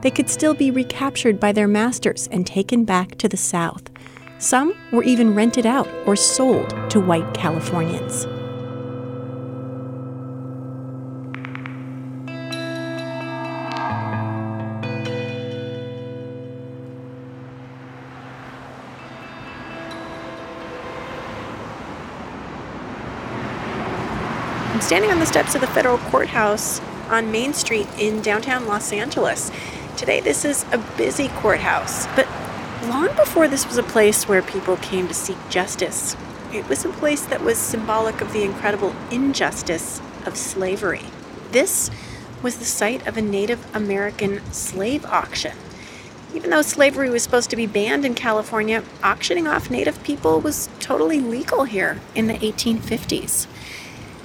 They 0.03 0.11
could 0.11 0.31
still 0.31 0.55
be 0.55 0.71
recaptured 0.71 1.39
by 1.39 1.53
their 1.53 1.69
masters 1.69 2.27
and 2.33 2.47
taken 2.47 2.85
back 2.85 3.19
to 3.19 3.29
the 3.29 3.37
South. 3.37 3.91
Some 4.39 4.75
were 4.91 5.03
even 5.03 5.35
rented 5.35 5.67
out 5.67 5.89
or 6.07 6.17
sold 6.17 6.71
to 6.91 6.99
white 6.99 7.35
Californians. 7.35 8.25
I'm 24.73 24.81
standing 24.81 25.11
on 25.11 25.19
the 25.19 25.27
steps 25.27 25.55
of 25.55 25.61
the 25.61 25.67
federal 25.67 25.99
courthouse 25.99 26.81
on 27.11 27.31
Main 27.31 27.53
Street 27.53 27.87
in 27.99 28.23
downtown 28.23 28.67
Los 28.67 28.95
Angeles. 28.95 29.51
Today, 30.01 30.21
this 30.21 30.47
is 30.47 30.65
a 30.73 30.79
busy 30.97 31.29
courthouse, 31.29 32.07
but 32.17 32.27
long 32.85 33.15
before 33.17 33.49
this 33.49 33.67
was 33.67 33.77
a 33.77 33.83
place 33.83 34.27
where 34.27 34.41
people 34.41 34.79
came 34.79 35.07
to 35.09 35.13
seek 35.13 35.37
justice, 35.51 36.17
it 36.55 36.67
was 36.71 36.87
a 36.87 36.89
place 36.89 37.27
that 37.27 37.43
was 37.43 37.59
symbolic 37.59 38.23
of 38.23 38.33
the 38.33 38.43
incredible 38.43 38.97
injustice 39.11 40.01
of 40.25 40.39
slavery. 40.39 41.05
This 41.51 41.91
was 42.43 42.57
the 42.57 42.65
site 42.65 43.07
of 43.07 43.19
a 43.19 43.21
Native 43.21 43.63
American 43.77 44.41
slave 44.55 45.05
auction. 45.05 45.55
Even 46.33 46.49
though 46.49 46.63
slavery 46.63 47.11
was 47.11 47.23
supposed 47.23 47.51
to 47.51 47.57
be 47.57 47.67
banned 47.67 48.07
in 48.07 48.15
California, 48.15 48.83
auctioning 49.05 49.47
off 49.47 49.71
Native 49.71 50.03
people 50.03 50.41
was 50.41 50.71
totally 50.79 51.21
legal 51.21 51.65
here 51.65 52.01
in 52.15 52.27
the 52.27 52.39
1850s. 52.39 53.47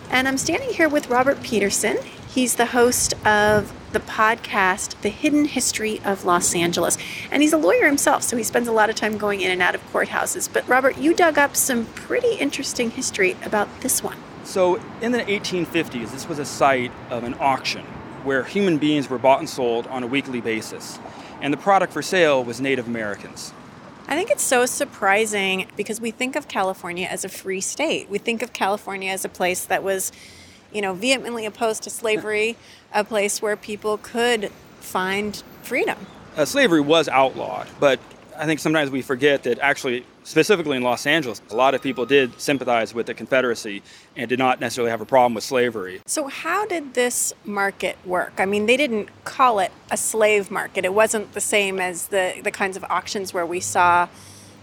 And 0.10 0.26
I'm 0.26 0.38
standing 0.38 0.70
here 0.70 0.88
with 0.88 1.10
Robert 1.10 1.44
Peterson. 1.44 1.98
He's 2.36 2.56
the 2.56 2.66
host 2.66 3.14
of 3.26 3.72
the 3.94 4.02
podcast, 4.02 5.00
The 5.00 5.08
Hidden 5.08 5.46
History 5.46 6.02
of 6.04 6.26
Los 6.26 6.54
Angeles. 6.54 6.98
And 7.32 7.42
he's 7.42 7.54
a 7.54 7.58
lawyer 7.58 7.86
himself, 7.86 8.24
so 8.24 8.36
he 8.36 8.44
spends 8.44 8.68
a 8.68 8.74
lot 8.74 8.90
of 8.90 8.98
time 8.98 9.18
going 9.18 9.40
in 9.40 9.52
and 9.52 9.62
out 9.62 9.74
of 9.74 9.82
courthouses. 9.94 10.50
But 10.52 10.68
Robert, 10.68 10.98
you 10.98 11.14
dug 11.14 11.38
up 11.38 11.56
some 11.56 11.86
pretty 11.86 12.36
interesting 12.36 12.92
history 12.92 13.38
about 13.46 13.70
this 13.80 14.04
one. 14.04 14.18
So, 14.44 14.82
in 15.02 15.14
the 15.14 15.20
1850s, 15.20 16.12
this 16.12 16.28
was 16.28 16.38
a 16.38 16.44
site 16.44 16.92
of 17.10 17.24
an 17.24 17.36
auction 17.40 17.86
where 18.26 18.44
human 18.44 18.80
beings 18.80 19.10
were 19.10 19.18
bought 19.18 19.40
and 19.40 19.50
sold 19.50 19.88
on 19.88 20.04
a 20.04 20.08
weekly 20.08 20.42
basis. 20.42 21.00
And 21.40 21.54
the 21.54 21.58
product 21.58 21.94
for 21.94 22.02
sale 22.02 22.44
was 22.44 22.60
Native 22.60 22.86
Americans. 22.86 23.54
I 24.10 24.16
think 24.18 24.30
it's 24.30 24.44
so 24.44 24.66
surprising 24.66 25.68
because 25.78 26.02
we 26.02 26.12
think 26.12 26.36
of 26.36 26.50
California 26.50 27.08
as 27.10 27.24
a 27.24 27.30
free 27.30 27.62
state. 27.62 28.10
We 28.10 28.18
think 28.18 28.42
of 28.42 28.52
California 28.52 29.10
as 29.10 29.24
a 29.24 29.30
place 29.30 29.64
that 29.64 29.84
was, 29.84 30.12
you 30.76 30.82
know, 30.82 30.94
vehemently 30.94 31.46
opposed 31.46 31.84
to 31.84 31.90
slavery, 31.90 32.58
a 32.94 33.04
place 33.04 33.42
where 33.42 33.56
people 33.56 33.98
could 33.98 34.52
find 34.82 35.42
freedom. 35.64 35.98
Uh, 36.36 36.44
slavery 36.44 36.82
was 36.82 37.08
outlawed, 37.08 37.68
but 37.80 37.98
I 38.38 38.46
think 38.46 38.60
sometimes 38.60 38.92
we 38.92 39.02
forget 39.02 39.44
that 39.44 39.58
actually, 39.60 40.06
specifically 40.26 40.76
in 40.76 40.84
Los 40.84 41.08
Angeles, 41.08 41.42
a 41.50 41.56
lot 41.56 41.74
of 41.76 41.82
people 41.82 42.06
did 42.06 42.42
sympathize 42.42 42.94
with 42.94 43.06
the 43.06 43.14
Confederacy 43.14 43.84
and 44.18 44.28
did 44.28 44.38
not 44.38 44.60
necessarily 44.60 44.92
have 44.92 45.00
a 45.00 45.06
problem 45.06 45.34
with 45.34 45.46
slavery. 45.46 46.02
So, 46.06 46.28
how 46.28 46.66
did 46.66 46.94
this 46.94 47.32
market 47.46 47.98
work? 48.06 48.34
I 48.38 48.46
mean, 48.46 48.66
they 48.66 48.76
didn't 48.76 49.08
call 49.24 49.60
it 49.60 49.72
a 49.90 49.96
slave 49.96 50.52
market. 50.52 50.84
It 50.84 50.94
wasn't 50.94 51.32
the 51.32 51.42
same 51.42 51.80
as 51.80 52.08
the, 52.08 52.42
the 52.44 52.52
kinds 52.52 52.76
of 52.76 52.84
auctions 52.90 53.34
where 53.34 53.46
we 53.46 53.62
saw 53.62 54.10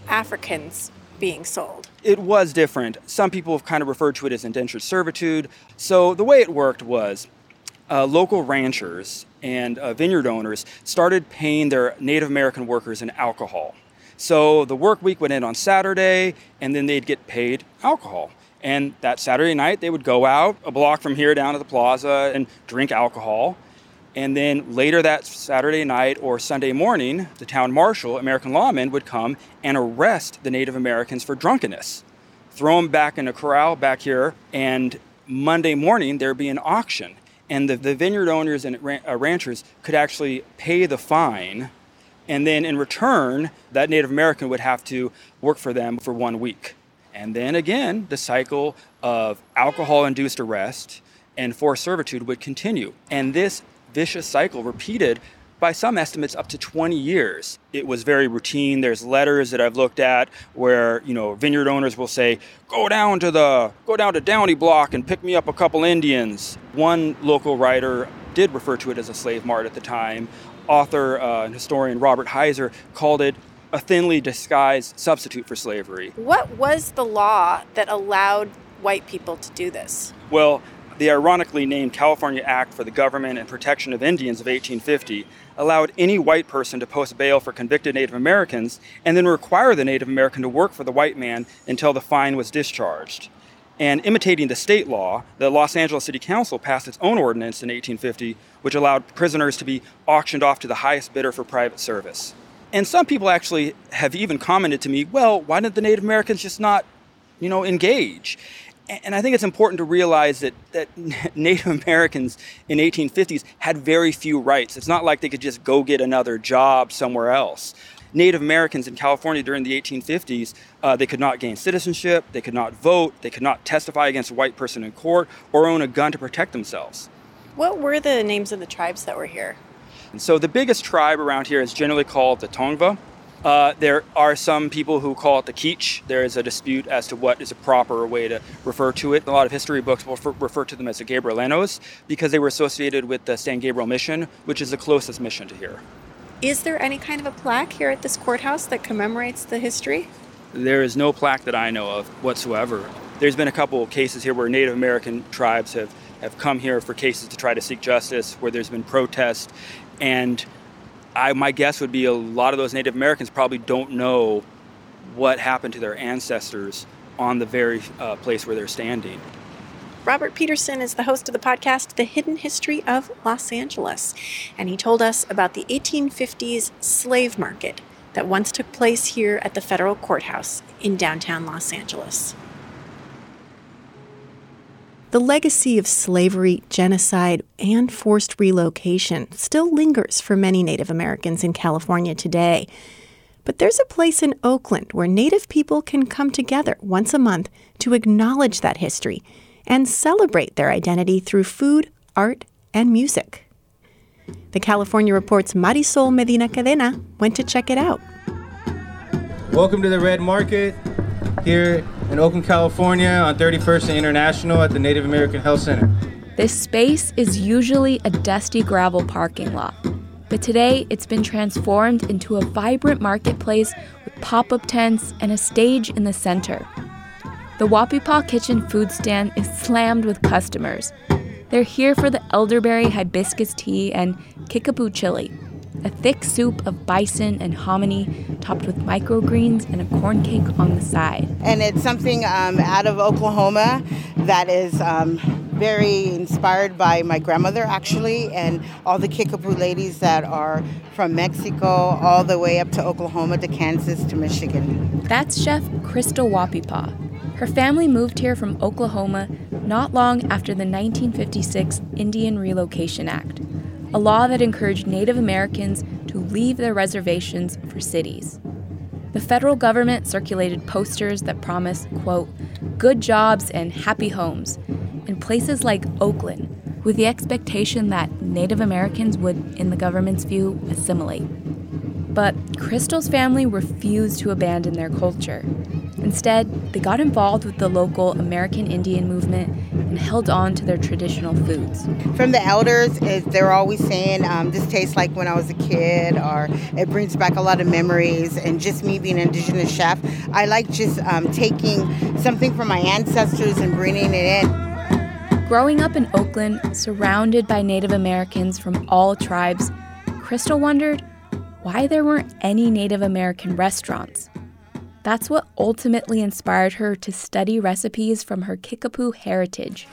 Africans 0.07 0.91
being 1.19 1.43
sold. 1.43 1.89
It 2.03 2.19
was 2.19 2.51
different. 2.51 2.97
Some 3.05 3.31
people 3.31 3.57
have 3.57 3.65
kind 3.65 3.81
of 3.81 3.87
referred 3.87 4.15
to 4.15 4.27
it 4.27 4.33
as 4.33 4.43
indentured 4.43 4.81
servitude. 4.81 5.49
So, 5.77 6.13
the 6.13 6.23
way 6.23 6.41
it 6.41 6.49
worked 6.49 6.83
was 6.83 7.27
uh, 7.89 8.05
local 8.05 8.43
ranchers 8.43 9.25
and 9.41 9.77
uh, 9.77 9.93
vineyard 9.93 10.27
owners 10.27 10.65
started 10.83 11.29
paying 11.29 11.69
their 11.69 11.95
Native 11.99 12.29
American 12.29 12.65
workers 12.67 13.01
in 13.01 13.09
alcohol. 13.11 13.75
So 14.17 14.65
the 14.65 14.75
work 14.75 15.01
week 15.01 15.19
would 15.21 15.31
end 15.31 15.43
on 15.43 15.55
Saturday, 15.55 16.35
and 16.61 16.75
then 16.75 16.85
they'd 16.85 17.05
get 17.05 17.27
paid 17.27 17.63
alcohol. 17.83 18.31
And 18.61 18.93
that 19.01 19.19
Saturday 19.19 19.53
night, 19.53 19.81
they 19.81 19.89
would 19.89 20.03
go 20.03 20.25
out 20.25 20.55
a 20.63 20.71
block 20.71 21.01
from 21.01 21.15
here 21.15 21.35
down 21.35 21.53
to 21.53 21.59
the 21.59 21.65
plaza 21.65 22.31
and 22.33 22.47
drink 22.67 22.91
alcohol. 22.91 23.57
And 24.15 24.37
then 24.37 24.75
later 24.75 25.01
that 25.01 25.25
Saturday 25.25 25.83
night 25.83 26.17
or 26.21 26.37
Sunday 26.37 26.71
morning, 26.71 27.27
the 27.39 27.45
town 27.45 27.71
marshal, 27.71 28.17
American 28.17 28.51
lawmen, 28.51 28.91
would 28.91 29.05
come 29.05 29.37
and 29.63 29.75
arrest 29.75 30.39
the 30.43 30.51
Native 30.51 30.75
Americans 30.75 31.23
for 31.23 31.35
drunkenness. 31.35 32.03
throw 32.51 32.77
them 32.77 32.87
back 32.87 33.17
in 33.17 33.27
a 33.27 33.33
corral 33.33 33.75
back 33.75 34.01
here, 34.01 34.35
and 34.53 34.99
Monday 35.27 35.75
morning 35.75 36.19
there'd 36.19 36.37
be 36.37 36.49
an 36.49 36.59
auction. 36.63 37.15
And 37.49 37.69
the, 37.69 37.75
the 37.75 37.95
vineyard 37.95 38.29
owners 38.29 38.63
and 38.63 38.81
ran, 38.81 39.01
uh, 39.07 39.17
ranchers 39.17 39.63
could 39.81 39.95
actually 39.95 40.43
pay 40.57 40.85
the 40.85 40.97
fine, 40.97 41.69
and 42.27 42.47
then 42.47 42.63
in 42.63 42.77
return, 42.77 43.51
that 43.71 43.89
Native 43.89 44.09
American 44.11 44.47
would 44.49 44.61
have 44.61 44.83
to 44.85 45.11
work 45.41 45.57
for 45.57 45.73
them 45.73 45.97
for 45.97 46.13
one 46.13 46.39
week. 46.39 46.75
And 47.13 47.35
then 47.35 47.53
again, 47.55 48.07
the 48.09 48.17
cycle 48.17 48.75
of 49.01 49.41
alcohol 49.55 50.05
induced 50.05 50.39
arrest 50.39 51.01
and 51.37 51.55
forced 51.55 51.83
servitude 51.83 52.27
would 52.27 52.39
continue. 52.39 52.93
And 53.11 53.33
this 53.33 53.61
vicious 53.93 54.25
cycle 54.25 54.63
repeated 54.63 55.19
by 55.59 55.71
some 55.71 55.97
estimates 55.97 56.35
up 56.35 56.47
to 56.47 56.57
20 56.57 56.97
years. 56.97 57.57
It 57.71 57.87
was 57.87 58.03
very 58.03 58.27
routine. 58.27 58.81
There's 58.81 59.05
letters 59.05 59.51
that 59.51 59.61
I've 59.61 59.77
looked 59.77 59.99
at 59.99 60.27
where, 60.53 61.01
you 61.05 61.13
know, 61.13 61.35
vineyard 61.35 61.69
owners 61.69 61.97
will 61.97 62.07
say, 62.07 62.39
"Go 62.67 62.89
down 62.89 63.21
to 63.21 63.31
the 63.31 63.71
go 63.85 63.95
down 63.95 64.13
to 64.15 64.19
Downey 64.19 64.55
Block 64.55 64.93
and 64.93 65.07
pick 65.07 65.23
me 65.23 65.35
up 65.35 65.47
a 65.47 65.53
couple 65.53 65.85
Indians." 65.85 66.57
One 66.73 67.15
local 67.21 67.55
writer 67.55 68.09
did 68.33 68.53
refer 68.53 68.75
to 68.77 68.91
it 68.91 68.97
as 68.97 69.07
a 69.07 69.13
slave 69.13 69.45
mart 69.45 69.65
at 69.65 69.73
the 69.73 69.79
time. 69.79 70.27
Author 70.67 71.21
uh, 71.21 71.45
and 71.45 71.53
historian 71.53 71.99
Robert 71.99 72.27
Heizer 72.27 72.73
called 72.93 73.21
it 73.21 73.35
a 73.71 73.79
thinly 73.79 74.19
disguised 74.19 74.99
substitute 74.99 75.47
for 75.47 75.55
slavery. 75.55 76.11
What 76.15 76.57
was 76.57 76.91
the 76.91 77.05
law 77.05 77.61
that 77.73 77.87
allowed 77.89 78.49
white 78.81 79.07
people 79.07 79.37
to 79.37 79.51
do 79.51 79.71
this? 79.71 80.13
Well, 80.29 80.61
the 80.97 81.09
ironically 81.09 81.65
named 81.65 81.93
California 81.93 82.43
Act 82.43 82.73
for 82.73 82.83
the 82.83 82.91
Government 82.91 83.39
and 83.39 83.47
Protection 83.47 83.93
of 83.93 84.03
Indians 84.03 84.39
of 84.39 84.47
1850 84.47 85.25
allowed 85.57 85.91
any 85.97 86.19
white 86.19 86.47
person 86.47 86.79
to 86.79 86.87
post 86.87 87.17
bail 87.17 87.39
for 87.39 87.51
convicted 87.51 87.95
Native 87.95 88.15
Americans 88.15 88.79
and 89.05 89.15
then 89.15 89.27
require 89.27 89.75
the 89.75 89.85
Native 89.85 90.07
American 90.07 90.41
to 90.41 90.49
work 90.49 90.71
for 90.71 90.83
the 90.83 90.91
white 90.91 91.17
man 91.17 91.45
until 91.67 91.93
the 91.93 92.01
fine 92.01 92.35
was 92.35 92.51
discharged. 92.51 93.29
And 93.79 94.05
imitating 94.05 94.47
the 94.47 94.55
state 94.55 94.87
law, 94.87 95.23
the 95.39 95.49
Los 95.49 95.75
Angeles 95.75 96.03
City 96.03 96.19
Council 96.19 96.59
passed 96.59 96.87
its 96.87 96.99
own 97.01 97.17
ordinance 97.17 97.63
in 97.63 97.69
1850, 97.69 98.37
which 98.61 98.75
allowed 98.75 99.07
prisoners 99.15 99.57
to 99.57 99.65
be 99.65 99.81
auctioned 100.07 100.43
off 100.43 100.59
to 100.59 100.67
the 100.67 100.75
highest 100.75 101.13
bidder 101.13 101.31
for 101.31 101.43
private 101.43 101.79
service. 101.79 102.35
And 102.71 102.87
some 102.87 103.05
people 103.05 103.29
actually 103.29 103.75
have 103.91 104.15
even 104.15 104.37
commented 104.37 104.81
to 104.81 104.89
me, 104.89 105.05
well, 105.05 105.41
why 105.41 105.59
didn't 105.59 105.75
the 105.75 105.81
Native 105.81 106.03
Americans 106.03 106.41
just 106.41 106.59
not, 106.59 106.85
you 107.39 107.49
know, 107.49 107.63
engage? 107.63 108.37
And 108.89 109.15
I 109.15 109.21
think 109.21 109.33
it's 109.33 109.43
important 109.43 109.77
to 109.77 109.83
realize 109.83 110.41
that, 110.41 110.53
that 110.71 110.89
Native 111.35 111.67
Americans 111.67 112.37
in 112.67 112.79
1850s 112.79 113.43
had 113.59 113.77
very 113.77 114.11
few 114.11 114.39
rights. 114.39 114.77
It's 114.77 114.87
not 114.87 115.03
like 115.03 115.21
they 115.21 115.29
could 115.29 115.41
just 115.41 115.63
go 115.63 115.83
get 115.83 116.01
another 116.01 116.37
job 116.37 116.91
somewhere 116.91 117.31
else. 117.31 117.73
Native 118.13 118.41
Americans 118.41 118.87
in 118.87 118.95
California 118.95 119.41
during 119.41 119.63
the 119.63 119.79
1850s, 119.81 120.53
uh, 120.83 120.95
they 120.95 121.07
could 121.07 121.19
not 121.19 121.39
gain 121.39 121.55
citizenship, 121.55 122.23
they 122.31 122.41
could 122.41 122.53
not 122.53 122.73
vote, 122.73 123.13
they 123.21 123.29
could 123.29 123.41
not 123.41 123.65
testify 123.65 124.07
against 124.07 124.29
a 124.29 124.33
white 124.35 124.55
person 124.55 124.83
in 124.83 124.91
court, 124.91 125.27
or 125.51 125.67
own 125.67 125.81
a 125.81 125.87
gun 125.87 126.11
to 126.11 126.17
protect 126.17 126.51
themselves. 126.51 127.09
What 127.55 127.79
were 127.79 127.99
the 127.99 128.23
names 128.23 128.51
of 128.51 128.59
the 128.59 128.65
tribes 128.65 129.05
that 129.05 129.17
were 129.17 129.25
here? 129.25 129.55
And 130.11 130.21
so 130.21 130.37
the 130.37 130.47
biggest 130.47 130.83
tribe 130.83 131.19
around 131.19 131.47
here 131.47 131.61
is 131.61 131.73
generally 131.73 132.03
called 132.03 132.39
the 132.39 132.47
Tongva. 132.47 132.97
Uh, 133.43 133.73
there 133.79 134.05
are 134.15 134.37
some 134.37 134.69
people 134.69 135.01
who 135.01 135.13
call 135.13 135.39
it 135.39 135.45
the 135.45 135.51
Kizh. 135.51 136.01
There 136.07 136.23
is 136.23 136.37
a 136.37 136.43
dispute 136.43 136.87
as 136.87 137.07
to 137.07 137.17
what 137.17 137.41
is 137.41 137.51
a 137.51 137.55
proper 137.55 138.07
way 138.07 138.29
to 138.29 138.41
refer 138.63 138.93
to 138.93 139.13
it. 139.13 139.27
A 139.27 139.31
lot 139.31 139.45
of 139.45 139.51
history 139.51 139.81
books 139.81 140.05
will 140.05 140.15
refer 140.15 140.63
to 140.63 140.75
them 140.77 140.87
as 140.87 140.99
the 140.99 141.05
Gabrielinos 141.05 141.81
because 142.07 142.31
they 142.31 142.39
were 142.39 142.47
associated 142.47 143.03
with 143.05 143.25
the 143.25 143.35
San 143.35 143.59
Gabriel 143.59 143.85
mission, 143.85 144.29
which 144.45 144.61
is 144.61 144.71
the 144.71 144.77
closest 144.77 145.19
mission 145.19 145.49
to 145.49 145.55
here. 145.55 145.81
Is 146.41 146.63
there 146.63 146.81
any 146.81 146.97
kind 146.97 147.19
of 147.19 147.27
a 147.27 147.31
plaque 147.31 147.73
here 147.73 147.89
at 147.89 148.01
this 148.01 148.15
courthouse 148.15 148.65
that 148.67 148.81
commemorates 148.81 149.43
the 149.43 149.59
history? 149.59 150.07
There 150.53 150.81
is 150.81 150.95
no 150.95 151.11
plaque 151.11 151.43
that 151.43 151.55
I 151.55 151.69
know 151.69 151.89
of 151.89 152.07
whatsoever. 152.23 152.89
There's 153.19 153.35
been 153.35 153.47
a 153.49 153.53
couple 153.53 153.83
of 153.83 153.89
cases 153.89 154.23
here 154.23 154.33
where 154.33 154.47
Native 154.47 154.73
American 154.73 155.25
tribes 155.31 155.73
have, 155.73 155.93
have 156.21 156.37
come 156.37 156.59
here 156.59 156.79
for 156.79 156.93
cases 156.93 157.27
to 157.29 157.37
try 157.37 157.53
to 157.53 157.61
seek 157.61 157.81
justice, 157.81 158.35
where 158.35 158.51
there's 158.51 158.69
been 158.69 158.83
protest, 158.83 159.51
and 159.99 160.45
I, 161.15 161.33
my 161.33 161.51
guess 161.51 161.79
would 161.81 161.91
be 161.91 162.05
a 162.05 162.13
lot 162.13 162.53
of 162.53 162.57
those 162.57 162.73
Native 162.73 162.95
Americans 162.95 163.29
probably 163.29 163.59
don't 163.59 163.91
know 163.91 164.43
what 165.15 165.39
happened 165.39 165.73
to 165.75 165.79
their 165.79 165.97
ancestors 165.97 166.85
on 167.19 167.39
the 167.39 167.45
very 167.45 167.81
uh, 167.99 168.15
place 168.17 168.47
where 168.47 168.55
they're 168.55 168.67
standing. 168.67 169.19
Robert 170.05 170.33
Peterson 170.33 170.81
is 170.81 170.95
the 170.95 171.03
host 171.03 171.29
of 171.29 171.33
the 171.33 171.39
podcast, 171.39 171.95
The 171.95 172.03
Hidden 172.03 172.37
History 172.37 172.83
of 172.85 173.11
Los 173.23 173.51
Angeles, 173.51 174.13
and 174.57 174.67
he 174.67 174.75
told 174.75 175.01
us 175.01 175.25
about 175.29 175.53
the 175.53 175.65
1850s 175.69 176.71
slave 176.81 177.39
market 177.39 177.79
that 178.13 178.27
once 178.27 178.51
took 178.51 178.71
place 178.71 179.05
here 179.05 179.39
at 179.43 179.53
the 179.53 179.61
federal 179.61 179.95
courthouse 179.95 180.61
in 180.81 180.97
downtown 180.97 181.45
Los 181.45 181.71
Angeles. 181.71 182.35
The 185.13 185.19
legacy 185.19 185.77
of 185.77 185.85
slavery, 185.85 186.63
genocide, 186.69 187.43
and 187.59 187.93
forced 187.93 188.39
relocation 188.39 189.31
still 189.31 189.71
lingers 189.71 190.19
for 190.19 190.35
many 190.35 190.63
Native 190.63 190.89
Americans 190.89 191.43
in 191.43 191.53
California 191.53 192.15
today. 192.15 192.65
But 193.45 193.59
there's 193.59 193.79
a 193.79 193.85
place 193.85 194.23
in 194.23 194.33
Oakland 194.43 194.87
where 194.91 195.05
Native 195.05 195.47
people 195.49 195.83
can 195.83 196.07
come 196.07 196.31
together 196.31 196.77
once 196.81 197.13
a 197.13 197.19
month 197.19 197.51
to 197.77 197.93
acknowledge 197.93 198.61
that 198.61 198.77
history 198.77 199.21
and 199.67 199.87
celebrate 199.87 200.55
their 200.55 200.71
identity 200.71 201.19
through 201.19 201.43
food, 201.43 201.91
art, 202.15 202.45
and 202.73 202.91
music. 202.91 203.45
The 204.49 204.59
California 204.59 205.13
Report's 205.13 205.53
Marisol 205.53 206.11
Medina 206.11 206.49
Cadena 206.49 206.99
went 207.19 207.35
to 207.35 207.43
check 207.43 207.69
it 207.69 207.77
out. 207.77 208.01
Welcome 209.51 209.83
to 209.83 209.89
the 209.89 209.99
Red 209.99 210.21
Market 210.21 210.73
here 211.43 211.85
in 212.11 212.19
Oakland, 212.19 212.45
California 212.45 213.09
on 213.09 213.37
31st 213.37 213.89
and 213.89 213.97
International 213.97 214.61
at 214.61 214.71
the 214.71 214.79
Native 214.79 215.05
American 215.05 215.41
Health 215.41 215.61
Center. 215.61 215.87
This 216.37 216.53
space 216.53 217.13
is 217.17 217.39
usually 217.39 217.99
a 218.05 218.09
dusty 218.09 218.63
gravel 218.63 219.05
parking 219.05 219.53
lot, 219.53 219.75
but 220.29 220.41
today 220.41 220.87
it's 220.89 221.05
been 221.05 221.23
transformed 221.23 222.09
into 222.09 222.37
a 222.37 222.45
vibrant 222.45 223.01
marketplace 223.01 223.73
with 224.05 224.15
pop 224.21 224.51
up 224.51 224.65
tents 224.65 225.13
and 225.21 225.31
a 225.31 225.37
stage 225.37 225.89
in 225.91 226.03
the 226.03 226.13
center. 226.13 226.67
The 227.59 227.67
Wahpepah 227.67 228.27
Kitchen 228.27 228.67
food 228.67 228.91
stand 228.91 229.31
is 229.35 229.47
slammed 229.59 230.05
with 230.05 230.21
customers. 230.23 230.91
They're 231.49 231.63
here 231.63 231.93
for 231.93 232.09
the 232.09 232.21
elderberry 232.33 232.89
hibiscus 232.89 233.53
tea 233.53 233.93
and 233.93 234.17
kickapoo 234.49 234.89
chili, 234.89 235.31
a 235.83 235.89
thick 235.89 236.23
soup 236.23 236.65
of 236.65 236.85
bison 236.85 237.41
and 237.41 237.53
hominy 237.53 238.37
topped 238.41 238.65
with 238.65 238.77
microgreens 238.79 239.65
and 239.71 239.81
a 239.81 239.99
corn 239.99 240.23
cake 240.23 240.47
on 240.59 240.75
the 240.75 240.81
side. 240.81 241.27
And 241.41 241.61
it's 241.61 241.81
something 241.81 242.23
um, 242.25 242.59
out 242.59 242.87
of 242.87 242.99
Oklahoma 242.99 243.83
that 244.17 244.49
is 244.49 244.79
um, 244.81 245.17
very 245.53 246.05
inspired 246.09 246.77
by 246.77 247.03
my 247.03 247.19
grandmother, 247.19 247.63
actually, 247.63 248.31
and 248.33 248.63
all 248.85 248.97
the 248.97 249.07
Kickapoo 249.07 249.55
ladies 249.55 249.99
that 249.99 250.23
are 250.23 250.63
from 250.95 251.15
Mexico 251.15 251.65
all 251.65 252.23
the 252.23 252.39
way 252.39 252.59
up 252.59 252.71
to 252.71 252.83
Oklahoma 252.83 253.37
to 253.37 253.47
Kansas 253.47 254.03
to 254.05 254.15
Michigan. 254.15 255.01
That's 255.01 255.41
Chef 255.41 255.63
Crystal 255.83 256.29
Wahpepah. 256.29 257.35
Her 257.35 257.47
family 257.47 257.87
moved 257.87 258.19
here 258.19 258.35
from 258.35 258.61
Oklahoma 258.61 259.27
not 259.51 259.93
long 259.93 260.23
after 260.31 260.53
the 260.53 260.65
1956 260.65 261.81
Indian 261.95 262.37
Relocation 262.37 263.09
Act 263.09 263.41
a 263.93 263.99
law 263.99 264.27
that 264.27 264.41
encouraged 264.41 264.87
Native 264.87 265.17
Americans 265.17 265.83
to 266.07 266.19
leave 266.19 266.57
their 266.57 266.73
reservations 266.73 267.57
for 267.69 267.79
cities. 267.79 268.39
The 269.13 269.19
federal 269.19 269.55
government 269.55 270.07
circulated 270.07 270.65
posters 270.65 271.21
that 271.21 271.41
promised, 271.41 271.87
quote, 272.01 272.29
good 272.79 272.99
jobs 272.99 273.51
and 273.51 273.71
happy 273.71 274.09
homes 274.09 274.57
in 275.05 275.17
places 275.19 275.63
like 275.63 275.85
Oakland, 276.01 276.49
with 276.83 276.95
the 276.95 277.05
expectation 277.05 277.89
that 277.89 278.21
Native 278.21 278.59
Americans 278.59 279.17
would, 279.17 279.37
in 279.59 279.69
the 279.69 279.75
government's 279.75 280.23
view, 280.23 280.59
assimilate. 280.71 281.23
But 282.13 282.35
Crystal's 282.59 283.07
family 283.07 283.45
refused 283.45 284.19
to 284.19 284.31
abandon 284.31 284.73
their 284.73 284.89
culture. 284.89 285.45
Instead, 285.97 286.73
they 286.73 286.79
got 286.79 286.99
involved 286.99 287.45
with 287.45 287.57
the 287.57 287.69
local 287.69 288.11
American 288.13 288.71
Indian 288.71 289.07
movement 289.07 289.72
and 289.93 290.01
held 290.01 290.27
on 290.27 290.55
to 290.55 290.65
their 290.65 290.77
traditional 290.77 291.35
foods. 291.35 291.85
From 292.17 292.31
the 292.31 292.43
elders, 292.43 292.97
they're 293.27 293.51
always 293.51 293.79
saying, 293.85 294.25
um, 294.25 294.49
This 294.49 294.65
tastes 294.65 294.95
like 294.95 295.11
when 295.11 295.27
I 295.27 295.35
was 295.35 295.51
a 295.51 295.53
kid, 295.53 296.17
or 296.17 296.47
it 296.75 296.89
brings 296.89 297.15
back 297.15 297.35
a 297.35 297.41
lot 297.41 297.61
of 297.61 297.67
memories. 297.67 298.35
And 298.35 298.59
just 298.59 298.83
me 298.83 298.97
being 298.97 299.19
an 299.19 299.27
indigenous 299.27 299.71
chef, 299.71 299.99
I 300.31 300.45
like 300.45 300.67
just 300.71 300.97
um, 301.01 301.31
taking 301.31 302.17
something 302.17 302.55
from 302.55 302.69
my 302.69 302.79
ancestors 302.79 303.59
and 303.59 303.75
bringing 303.75 304.15
it 304.15 304.43
in. 304.43 305.47
Growing 305.47 305.79
up 305.79 305.95
in 305.95 306.09
Oakland, 306.15 306.75
surrounded 306.75 307.45
by 307.45 307.61
Native 307.61 307.91
Americans 307.91 308.57
from 308.57 308.89
all 308.89 309.15
tribes, 309.15 309.71
Crystal 310.21 310.59
wondered 310.59 311.03
why 311.61 311.85
there 311.85 312.03
weren't 312.03 312.33
any 312.41 312.71
Native 312.71 313.03
American 313.03 313.55
restaurants. 313.55 314.31
That's 315.03 315.29
what 315.29 315.45
ultimately 315.57 316.21
inspired 316.21 316.73
her 316.73 316.95
to 316.95 317.11
study 317.11 317.59
recipes 317.59 318.23
from 318.23 318.43
her 318.43 318.55
Kickapoo 318.55 319.11
heritage. 319.11 319.85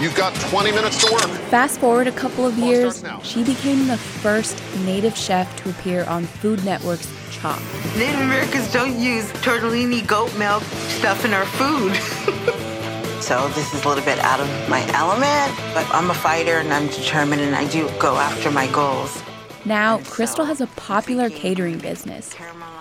You've 0.00 0.14
got 0.16 0.34
20 0.34 0.70
minutes 0.70 1.04
to 1.04 1.12
work. 1.12 1.22
Fast 1.50 1.80
forward 1.80 2.06
a 2.06 2.12
couple 2.12 2.46
of 2.46 2.56
years, 2.58 3.04
she 3.22 3.42
became 3.42 3.88
the 3.88 3.96
first 3.96 4.56
native 4.84 5.16
chef 5.16 5.54
to 5.62 5.70
appear 5.70 6.04
on 6.04 6.24
Food 6.24 6.64
Network's 6.64 7.08
Chopped. 7.30 7.62
Native 7.96 8.20
Americans 8.20 8.72
don't 8.72 8.98
use 8.98 9.30
tortellini 9.44 10.06
goat 10.06 10.36
milk 10.38 10.62
stuff 10.62 11.24
in 11.24 11.32
our 11.32 11.44
food. 11.44 11.94
so 13.22 13.48
this 13.50 13.72
is 13.74 13.84
a 13.84 13.88
little 13.88 14.04
bit 14.04 14.18
out 14.20 14.38
of 14.40 14.48
my 14.68 14.84
element, 14.92 15.56
but 15.74 15.86
I'm 15.94 16.10
a 16.10 16.14
fighter 16.14 16.58
and 16.58 16.72
I'm 16.72 16.86
determined 16.88 17.40
and 17.40 17.54
I 17.54 17.68
do 17.68 17.88
go 17.98 18.16
after 18.16 18.50
my 18.50 18.70
goals. 18.70 19.22
Now, 19.64 19.98
Crystal 19.98 20.44
has 20.44 20.60
a 20.60 20.66
popular 20.66 21.30
catering 21.30 21.78
business, 21.78 22.34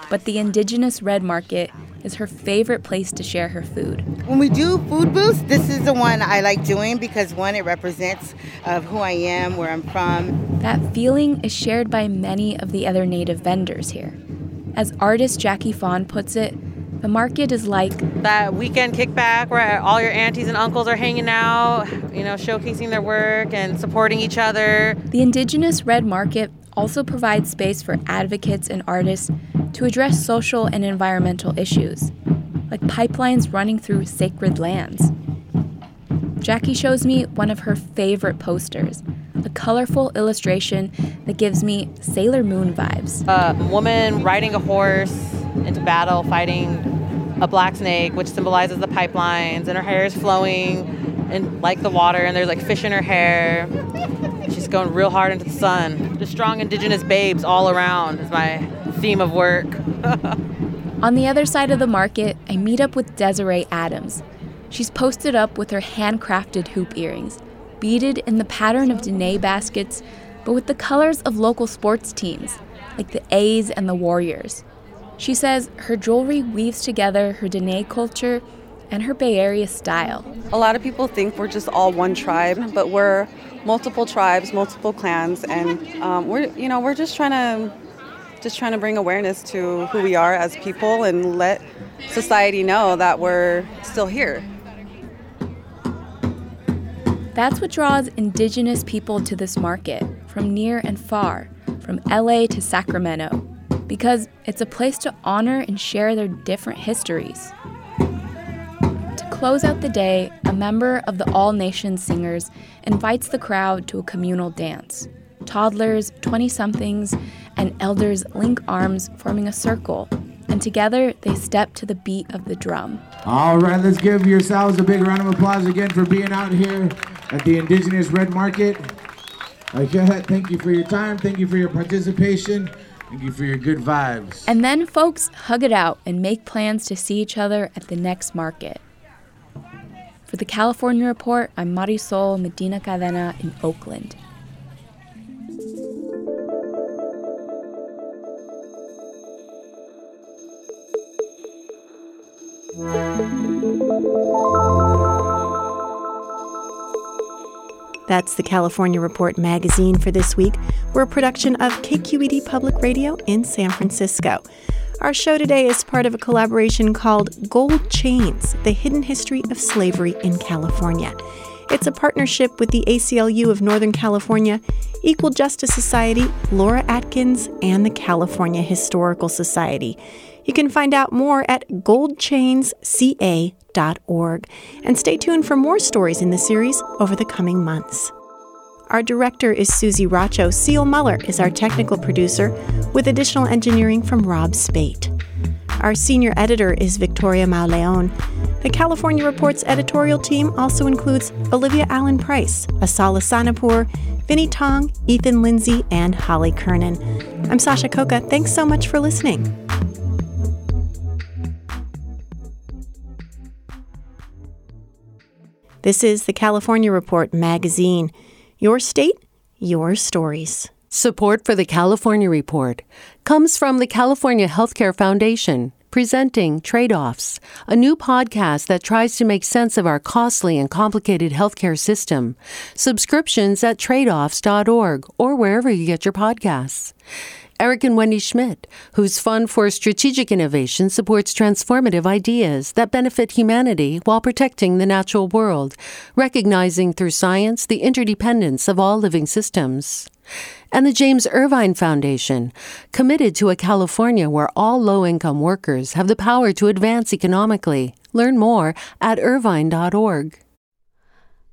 but 0.10 0.26
the 0.26 0.39
indigenous 0.39 1.04
red 1.04 1.22
market 1.22 1.70
is 2.04 2.15
her 2.15 2.26
favorite 2.26 2.82
place 2.82 3.12
to 3.12 3.22
share 3.22 3.50
her 3.50 3.62
food. 3.62 4.26
When 4.28 4.39
we 4.39 4.50
do 4.50 4.80
food 4.89 5.13
booths, 5.13 5.44
this 5.44 5.70
is 5.70 5.86
the 5.86 5.94
one 5.94 6.24
I 6.24 6.41
like 6.41 6.63
doing 6.65 6.98
because 6.98 7.36
one, 7.36 7.54
it 7.54 7.65
represents 7.65 8.34
of 8.65 8.86
who 8.86 8.98
I 8.98 9.12
am, 9.12 9.58
where 9.58 9.70
I'm 9.70 9.84
from. 9.84 10.60
That 10.62 10.94
feeling 10.94 11.39
is 11.44 11.52
shared 11.52 11.91
by 11.91 12.08
many 12.08 12.60
of 12.60 12.72
the 12.72 12.88
other 12.88 13.06
native 13.06 13.41
vendors 13.41 13.91
here. 13.91 14.17
As 14.76 14.91
artist 15.00 15.39
Jackie 15.39 15.72
Fawn 15.72 16.06
puts 16.06 16.36
it, 16.36 16.58
the 17.02 17.08
market 17.08 17.52
is 17.52 17.67
like 17.67 17.94
that 18.22 18.54
weekend 18.54 18.94
kickback 18.94 19.50
where 19.50 19.82
all 19.82 20.00
your 20.02 20.12
aunties 20.12 20.48
and 20.48 20.56
uncles 20.56 20.88
are 20.88 20.96
hanging 20.96 21.30
out, 21.30 21.86
you 22.13 22.24
know, 22.24 22.36
showcasing 22.36 22.89
their 22.89 23.02
work 23.02 23.54
and 23.54 23.80
supporting 23.80 24.20
each 24.20 24.38
other. 24.38 24.96
The 25.06 25.22
Indigenous 25.22 25.84
Red 25.84 26.06
Market 26.06 26.52
also 26.77 27.03
provides 27.03 27.49
space 27.49 27.81
for 27.81 27.97
advocates 28.07 28.69
and 28.69 28.84
artists 28.88 29.29
to 29.73 29.86
address 29.86 30.25
social 30.25 30.65
and 30.65 30.84
environmental 30.84 31.57
issues, 31.57 32.12
like 32.69 32.81
pipelines 32.81 33.51
running 33.51 33.79
through 33.79 34.05
sacred 34.05 34.60
lands. 34.60 35.12
Jackie 36.39 36.73
shows 36.73 37.05
me 37.05 37.25
one 37.25 37.51
of 37.51 37.60
her 37.60 37.75
favorite 37.75 38.39
posters, 38.39 39.03
a 39.45 39.49
colorful 39.49 40.12
illustration 40.15 40.91
that 41.25 41.38
gives 41.38 41.63
me 41.63 41.89
Sailor 42.01 42.43
Moon 42.43 42.73
vibes. 42.73 43.27
A 43.27 43.53
woman 43.65 44.23
riding 44.23 44.55
a 44.55 44.60
horse 44.60 45.34
into 45.65 45.81
battle 45.81 46.23
fighting 46.23 46.77
a 47.41 47.47
black 47.47 47.75
snake, 47.75 48.13
which 48.13 48.27
symbolizes 48.27 48.79
the 48.79 48.88
pipelines, 48.88 49.67
and 49.67 49.77
her 49.77 49.84
hair 49.84 50.05
is 50.05 50.15
flowing 50.15 50.88
and 51.31 51.62
like 51.62 51.81
the 51.81 51.89
water, 51.89 52.19
and 52.19 52.36
there's 52.36 52.47
like 52.47 52.62
fish 52.62 52.84
in 52.84 52.91
her 52.91 53.01
hair. 53.01 53.67
She's 54.71 54.77
going 54.79 54.93
real 54.93 55.10
hard 55.10 55.34
into 55.34 55.43
the 55.43 55.51
sun. 55.51 56.17
Just 56.17 56.31
strong 56.31 56.62
indigenous 56.62 57.03
babes 57.03 57.43
all 57.43 57.69
around 57.69 58.21
is 58.21 58.31
my 58.31 58.60
theme 59.01 59.19
of 59.19 59.34
work. 59.34 59.65
On 61.03 61.13
the 61.13 61.27
other 61.27 61.45
side 61.45 61.71
of 61.71 61.79
the 61.79 61.88
market, 61.88 62.38
I 62.47 62.55
meet 62.55 62.79
up 62.79 62.95
with 62.95 63.17
Desiree 63.17 63.67
Adams. 63.69 64.23
She's 64.69 64.89
posted 64.89 65.36
up 65.36 65.57
with 65.57 65.71
her 65.71 65.81
handcrafted 65.81 66.69
hoop 66.69 66.97
earrings, 66.97 67.38
beaded 67.81 68.19
in 68.19 68.38
the 68.38 68.45
pattern 68.45 68.91
of 68.91 69.01
Dene 69.01 69.41
baskets, 69.41 70.01
but 70.45 70.53
with 70.53 70.67
the 70.67 70.73
colors 70.73 71.21
of 71.23 71.36
local 71.36 71.67
sports 71.67 72.13
teams, 72.13 72.57
like 72.97 73.12
the 73.12 73.23
A's 73.29 73.71
and 73.71 73.89
the 73.89 73.95
Warriors. 73.95 74.63
She 75.17 75.34
says 75.34 75.69
her 75.79 75.97
jewelry 75.97 76.43
weaves 76.43 76.81
together 76.81 77.34
her 77.34 77.49
Dene 77.49 77.84
culture 77.84 78.41
and 78.89 79.03
her 79.03 79.13
Bay 79.13 79.38
Area 79.38 79.67
style. 79.67 80.23
A 80.53 80.57
lot 80.57 80.77
of 80.77 80.81
people 80.81 81.07
think 81.07 81.38
we're 81.38 81.49
just 81.49 81.67
all 81.67 81.91
one 81.91 82.15
tribe, 82.15 82.73
but 82.73 82.89
we're 82.89 83.27
multiple 83.65 84.06
tribes, 84.06 84.54
multiple 84.54 84.93
clans, 84.93 85.43
and 85.45 86.02
um, 86.02 86.28
we're 86.28 86.47
you 86.58 86.69
know 86.69 86.80
we're 86.80 86.95
just 86.95 87.15
trying 87.15 87.32
to 87.32 87.74
just 88.41 88.58
trying 88.58 88.71
to 88.71 88.78
bring 88.78 88.97
awareness 88.97 89.43
to 89.43 89.86
who 89.88 90.02
we 90.02 90.15
are 90.15 90.34
as 90.34 90.56
people 90.58 91.04
and 91.04 91.38
let 91.38 91.62
society 92.10 92.63
know 92.63 92.95
that 92.95 93.19
we're 93.19 93.65
still 93.84 94.08
here. 94.08 94.43
That's 97.34 97.62
what 97.62 97.71
draws 97.71 98.08
indigenous 98.10 98.84
people 98.84 99.21
to 99.24 99.36
this 99.36 99.58
market 99.58 100.04
from 100.28 100.54
near 100.54 100.82
and 100.84 101.00
far, 101.00 101.50
from 101.80 102.02
LA 102.10 102.45
to 102.47 102.62
Sacramento, 102.62 103.30
because 103.88 104.28
it's 104.45 104.60
a 104.60 104.65
place 104.65 104.97
to 105.00 105.15
honor 105.24 105.63
and 105.67 105.80
share 105.80 106.15
their 106.15 106.28
different 106.28 106.80
histories. 106.80 107.54
To 109.41 109.47
close 109.47 109.63
out 109.63 109.82
the 109.82 109.89
day, 109.89 110.32
a 110.45 110.54
member 110.54 111.01
of 111.08 111.17
the 111.17 111.27
All 111.32 111.51
Nations 111.51 112.04
Singers 112.04 112.51
invites 112.84 113.30
the 113.30 113.39
crowd 113.39 113.88
to 113.88 113.97
a 113.97 114.04
communal 114.04 114.51
dance. 114.51 115.08
Toddlers, 115.47 116.12
20 116.21 116.47
somethings, 116.47 117.15
and 117.58 117.75
elders 117.80 118.23
link 118.36 118.62
arms, 118.67 119.10
forming 119.17 119.47
a 119.47 119.51
circle, 119.51 120.08
and 120.47 120.62
together 120.62 121.13
they 121.21 121.34
step 121.34 121.73
to 121.73 121.88
the 121.88 121.95
beat 121.95 122.32
of 122.36 122.45
the 122.45 122.56
drum. 122.56 123.01
All 123.25 123.58
right, 123.58 123.84
let's 123.84 123.97
give 123.97 124.27
yourselves 124.27 124.77
a 124.77 124.84
big 124.84 125.01
round 125.01 125.21
of 125.21 125.34
applause 125.34 125.65
again 125.65 125.89
for 125.89 126.06
being 126.06 126.32
out 126.32 126.51
here 126.51 126.88
at 127.32 127.43
the 127.43 127.58
Indigenous 127.58 128.10
Red 128.10 128.30
Market. 128.36 128.77
Thank 129.71 130.51
you 130.51 130.60
for 130.60 130.69
your 130.69 130.86
time, 130.86 131.17
thank 131.17 131.39
you 131.39 131.47
for 131.47 131.58
your 131.58 131.69
participation, 131.69 132.69
thank 133.10 133.23
you 133.23 133.32
for 133.32 133.45
your 133.45 133.58
good 133.58 133.80
vibes. 133.80 134.43
And 134.47 134.63
then 134.63 134.86
folks 134.86 135.30
hug 135.30 135.63
it 135.63 135.71
out 135.71 135.97
and 136.06 136.21
make 136.21 136.45
plans 136.45 136.86
to 136.86 136.95
see 136.95 137.19
each 137.19 137.39
other 137.39 137.71
at 137.75 137.88
the 137.88 137.95
next 137.95 138.36
market. 138.36 138.80
For 140.32 140.38
the 140.38 140.46
California 140.46 141.06
Report, 141.06 141.52
I'm 141.58 141.76
Marisol 141.76 142.39
Medina 142.39 142.80
Cadena 142.80 143.38
in 143.44 143.54
Oakland. 143.62 144.15
That's 158.08 158.36
the 158.36 158.44
California 158.44 159.02
Report 159.02 159.38
magazine 159.38 159.98
for 159.98 160.12
this 160.12 160.38
week. 160.38 160.54
We're 160.94 161.02
a 161.02 161.08
production 161.08 161.58
of 161.58 161.74
KQED 161.82 162.46
Public 162.46 162.76
Radio 162.78 163.17
in 163.28 163.44
San 163.44 163.70
Francisco. 163.70 164.41
Our 165.02 165.14
show 165.16 165.40
today 165.40 165.66
is 165.66 165.84
part 165.84 166.06
of 166.06 166.14
a 166.14 166.20
collaboration 166.20 166.94
called 166.94 167.50
Gold 167.50 167.90
Chains 167.90 168.56
The 168.64 168.72
Hidden 168.72 169.02
History 169.02 169.42
of 169.50 169.58
Slavery 169.58 170.14
in 170.24 170.38
California. 170.38 171.12
It's 171.72 171.88
a 171.88 171.92
partnership 171.92 172.60
with 172.60 172.70
the 172.70 172.84
ACLU 172.86 173.50
of 173.50 173.64
Northern 173.64 173.94
California, 173.94 174.62
Equal 175.02 175.32
Justice 175.32 175.74
Society, 175.74 176.26
Laura 176.52 176.86
Atkins, 176.88 177.50
and 177.64 177.84
the 177.84 177.90
California 177.90 178.62
Historical 178.62 179.28
Society. 179.28 179.98
You 180.46 180.54
can 180.54 180.70
find 180.70 180.94
out 180.94 181.12
more 181.12 181.50
at 181.50 181.68
goldchainsca.org. 181.68 184.50
And 184.84 185.00
stay 185.00 185.18
tuned 185.18 185.48
for 185.48 185.56
more 185.56 185.80
stories 185.80 186.22
in 186.22 186.30
the 186.30 186.38
series 186.38 186.80
over 187.00 187.16
the 187.16 187.26
coming 187.26 187.64
months. 187.64 188.12
Our 188.91 189.01
director 189.01 189.54
is 189.54 189.73
Susie 189.73 190.06
Racho. 190.06 190.54
Seal 190.54 190.84
Muller 190.84 191.17
is 191.23 191.39
our 191.39 191.49
technical 191.49 191.97
producer, 191.97 192.51
with 192.91 193.08
additional 193.08 193.47
engineering 193.47 194.04
from 194.04 194.21
Rob 194.21 194.54
Speight. 194.54 195.10
Our 195.80 195.95
senior 195.95 196.34
editor 196.36 196.73
is 196.73 196.97
Victoria 196.97 197.47
Mauleon. 197.47 198.12
The 198.63 198.69
California 198.69 199.23
Report's 199.23 199.63
editorial 199.63 200.19
team 200.19 200.51
also 200.60 200.88
includes 200.88 201.32
Olivia 201.54 201.86
Allen 201.89 202.17
Price, 202.17 202.67
Asal 202.82 203.13
Ehsanipour, 203.13 203.89
Vinnee 204.27 204.51
Tong, 204.51 204.91
Ethan 205.08 205.41
Lindsay, 205.41 205.86
and 205.89 206.13
Holly 206.13 206.51
Kernan. 206.51 206.97
I'm 207.49 207.60
Sasha 207.60 207.88
Khokha. 207.88 208.30
Thanks 208.30 208.54
so 208.54 208.65
much 208.65 208.89
for 208.89 208.99
listening. 208.99 209.41
This 215.84 216.04
is 216.04 216.25
the 216.25 216.34
California 216.34 216.91
Report 216.91 217.34
magazine. 217.34 218.12
Your 218.63 218.80
state, 218.80 219.15
your 219.58 219.95
stories. 219.95 220.69
Support 220.88 221.45
for 221.45 221.56
the 221.56 221.65
California 221.65 222.30
Report 222.30 222.84
comes 223.24 223.58
from 223.58 223.80
the 223.80 223.88
California 223.88 224.47
Healthcare 224.47 224.95
Foundation, 224.95 225.71
presenting 225.89 226.62
Trade 226.62 226.93
Offs, 226.93 227.39
a 227.65 227.76
new 227.76 227.95
podcast 227.95 228.67
that 228.67 228.84
tries 228.84 229.15
to 229.15 229.26
make 229.26 229.43
sense 229.43 229.80
of 229.80 229.88
our 229.88 230.00
costly 230.00 230.60
and 230.60 230.69
complicated 230.69 231.32
healthcare 231.32 231.76
system. 231.76 232.36
Subscriptions 232.76 233.63
at 233.63 233.80
tradeoffs.org 233.80 235.08
or 235.17 235.36
wherever 235.36 235.71
you 235.71 235.88
get 235.88 236.06
your 236.06 236.13
podcasts. 236.13 236.93
Eric 237.62 237.84
and 237.84 237.95
Wendy 237.95 238.17
Schmidt, 238.17 238.65
whose 238.93 239.19
Fund 239.19 239.52
for 239.52 239.69
Strategic 239.69 240.32
Innovation 240.32 240.89
supports 240.89 241.32
transformative 241.32 242.08
ideas 242.08 242.71
that 242.71 242.89
benefit 242.89 243.34
humanity 243.34 244.00
while 244.04 244.19
protecting 244.19 244.80
the 244.80 244.88
natural 244.88 245.28
world, 245.28 245.76
recognizing 246.15 246.91
through 246.91 247.12
science 247.12 247.67
the 247.67 247.84
interdependence 247.84 248.67
of 248.67 248.80
all 248.80 248.97
living 248.97 249.28
systems. 249.28 250.10
And 250.71 250.88
the 250.88 250.91
James 250.91 251.28
Irvine 251.32 251.76
Foundation, 251.76 252.52
committed 252.91 253.36
to 253.36 253.52
a 253.52 253.56
California 253.56 254.28
where 254.28 254.50
all 254.56 254.82
low 254.82 255.06
income 255.06 255.39
workers 255.39 255.93
have 255.93 256.08
the 256.08 256.15
power 256.15 256.54
to 256.54 256.65
advance 256.65 257.13
economically. 257.13 257.93
Learn 258.12 258.39
more 258.39 258.74
at 259.00 259.19
irvine.org. 259.19 260.39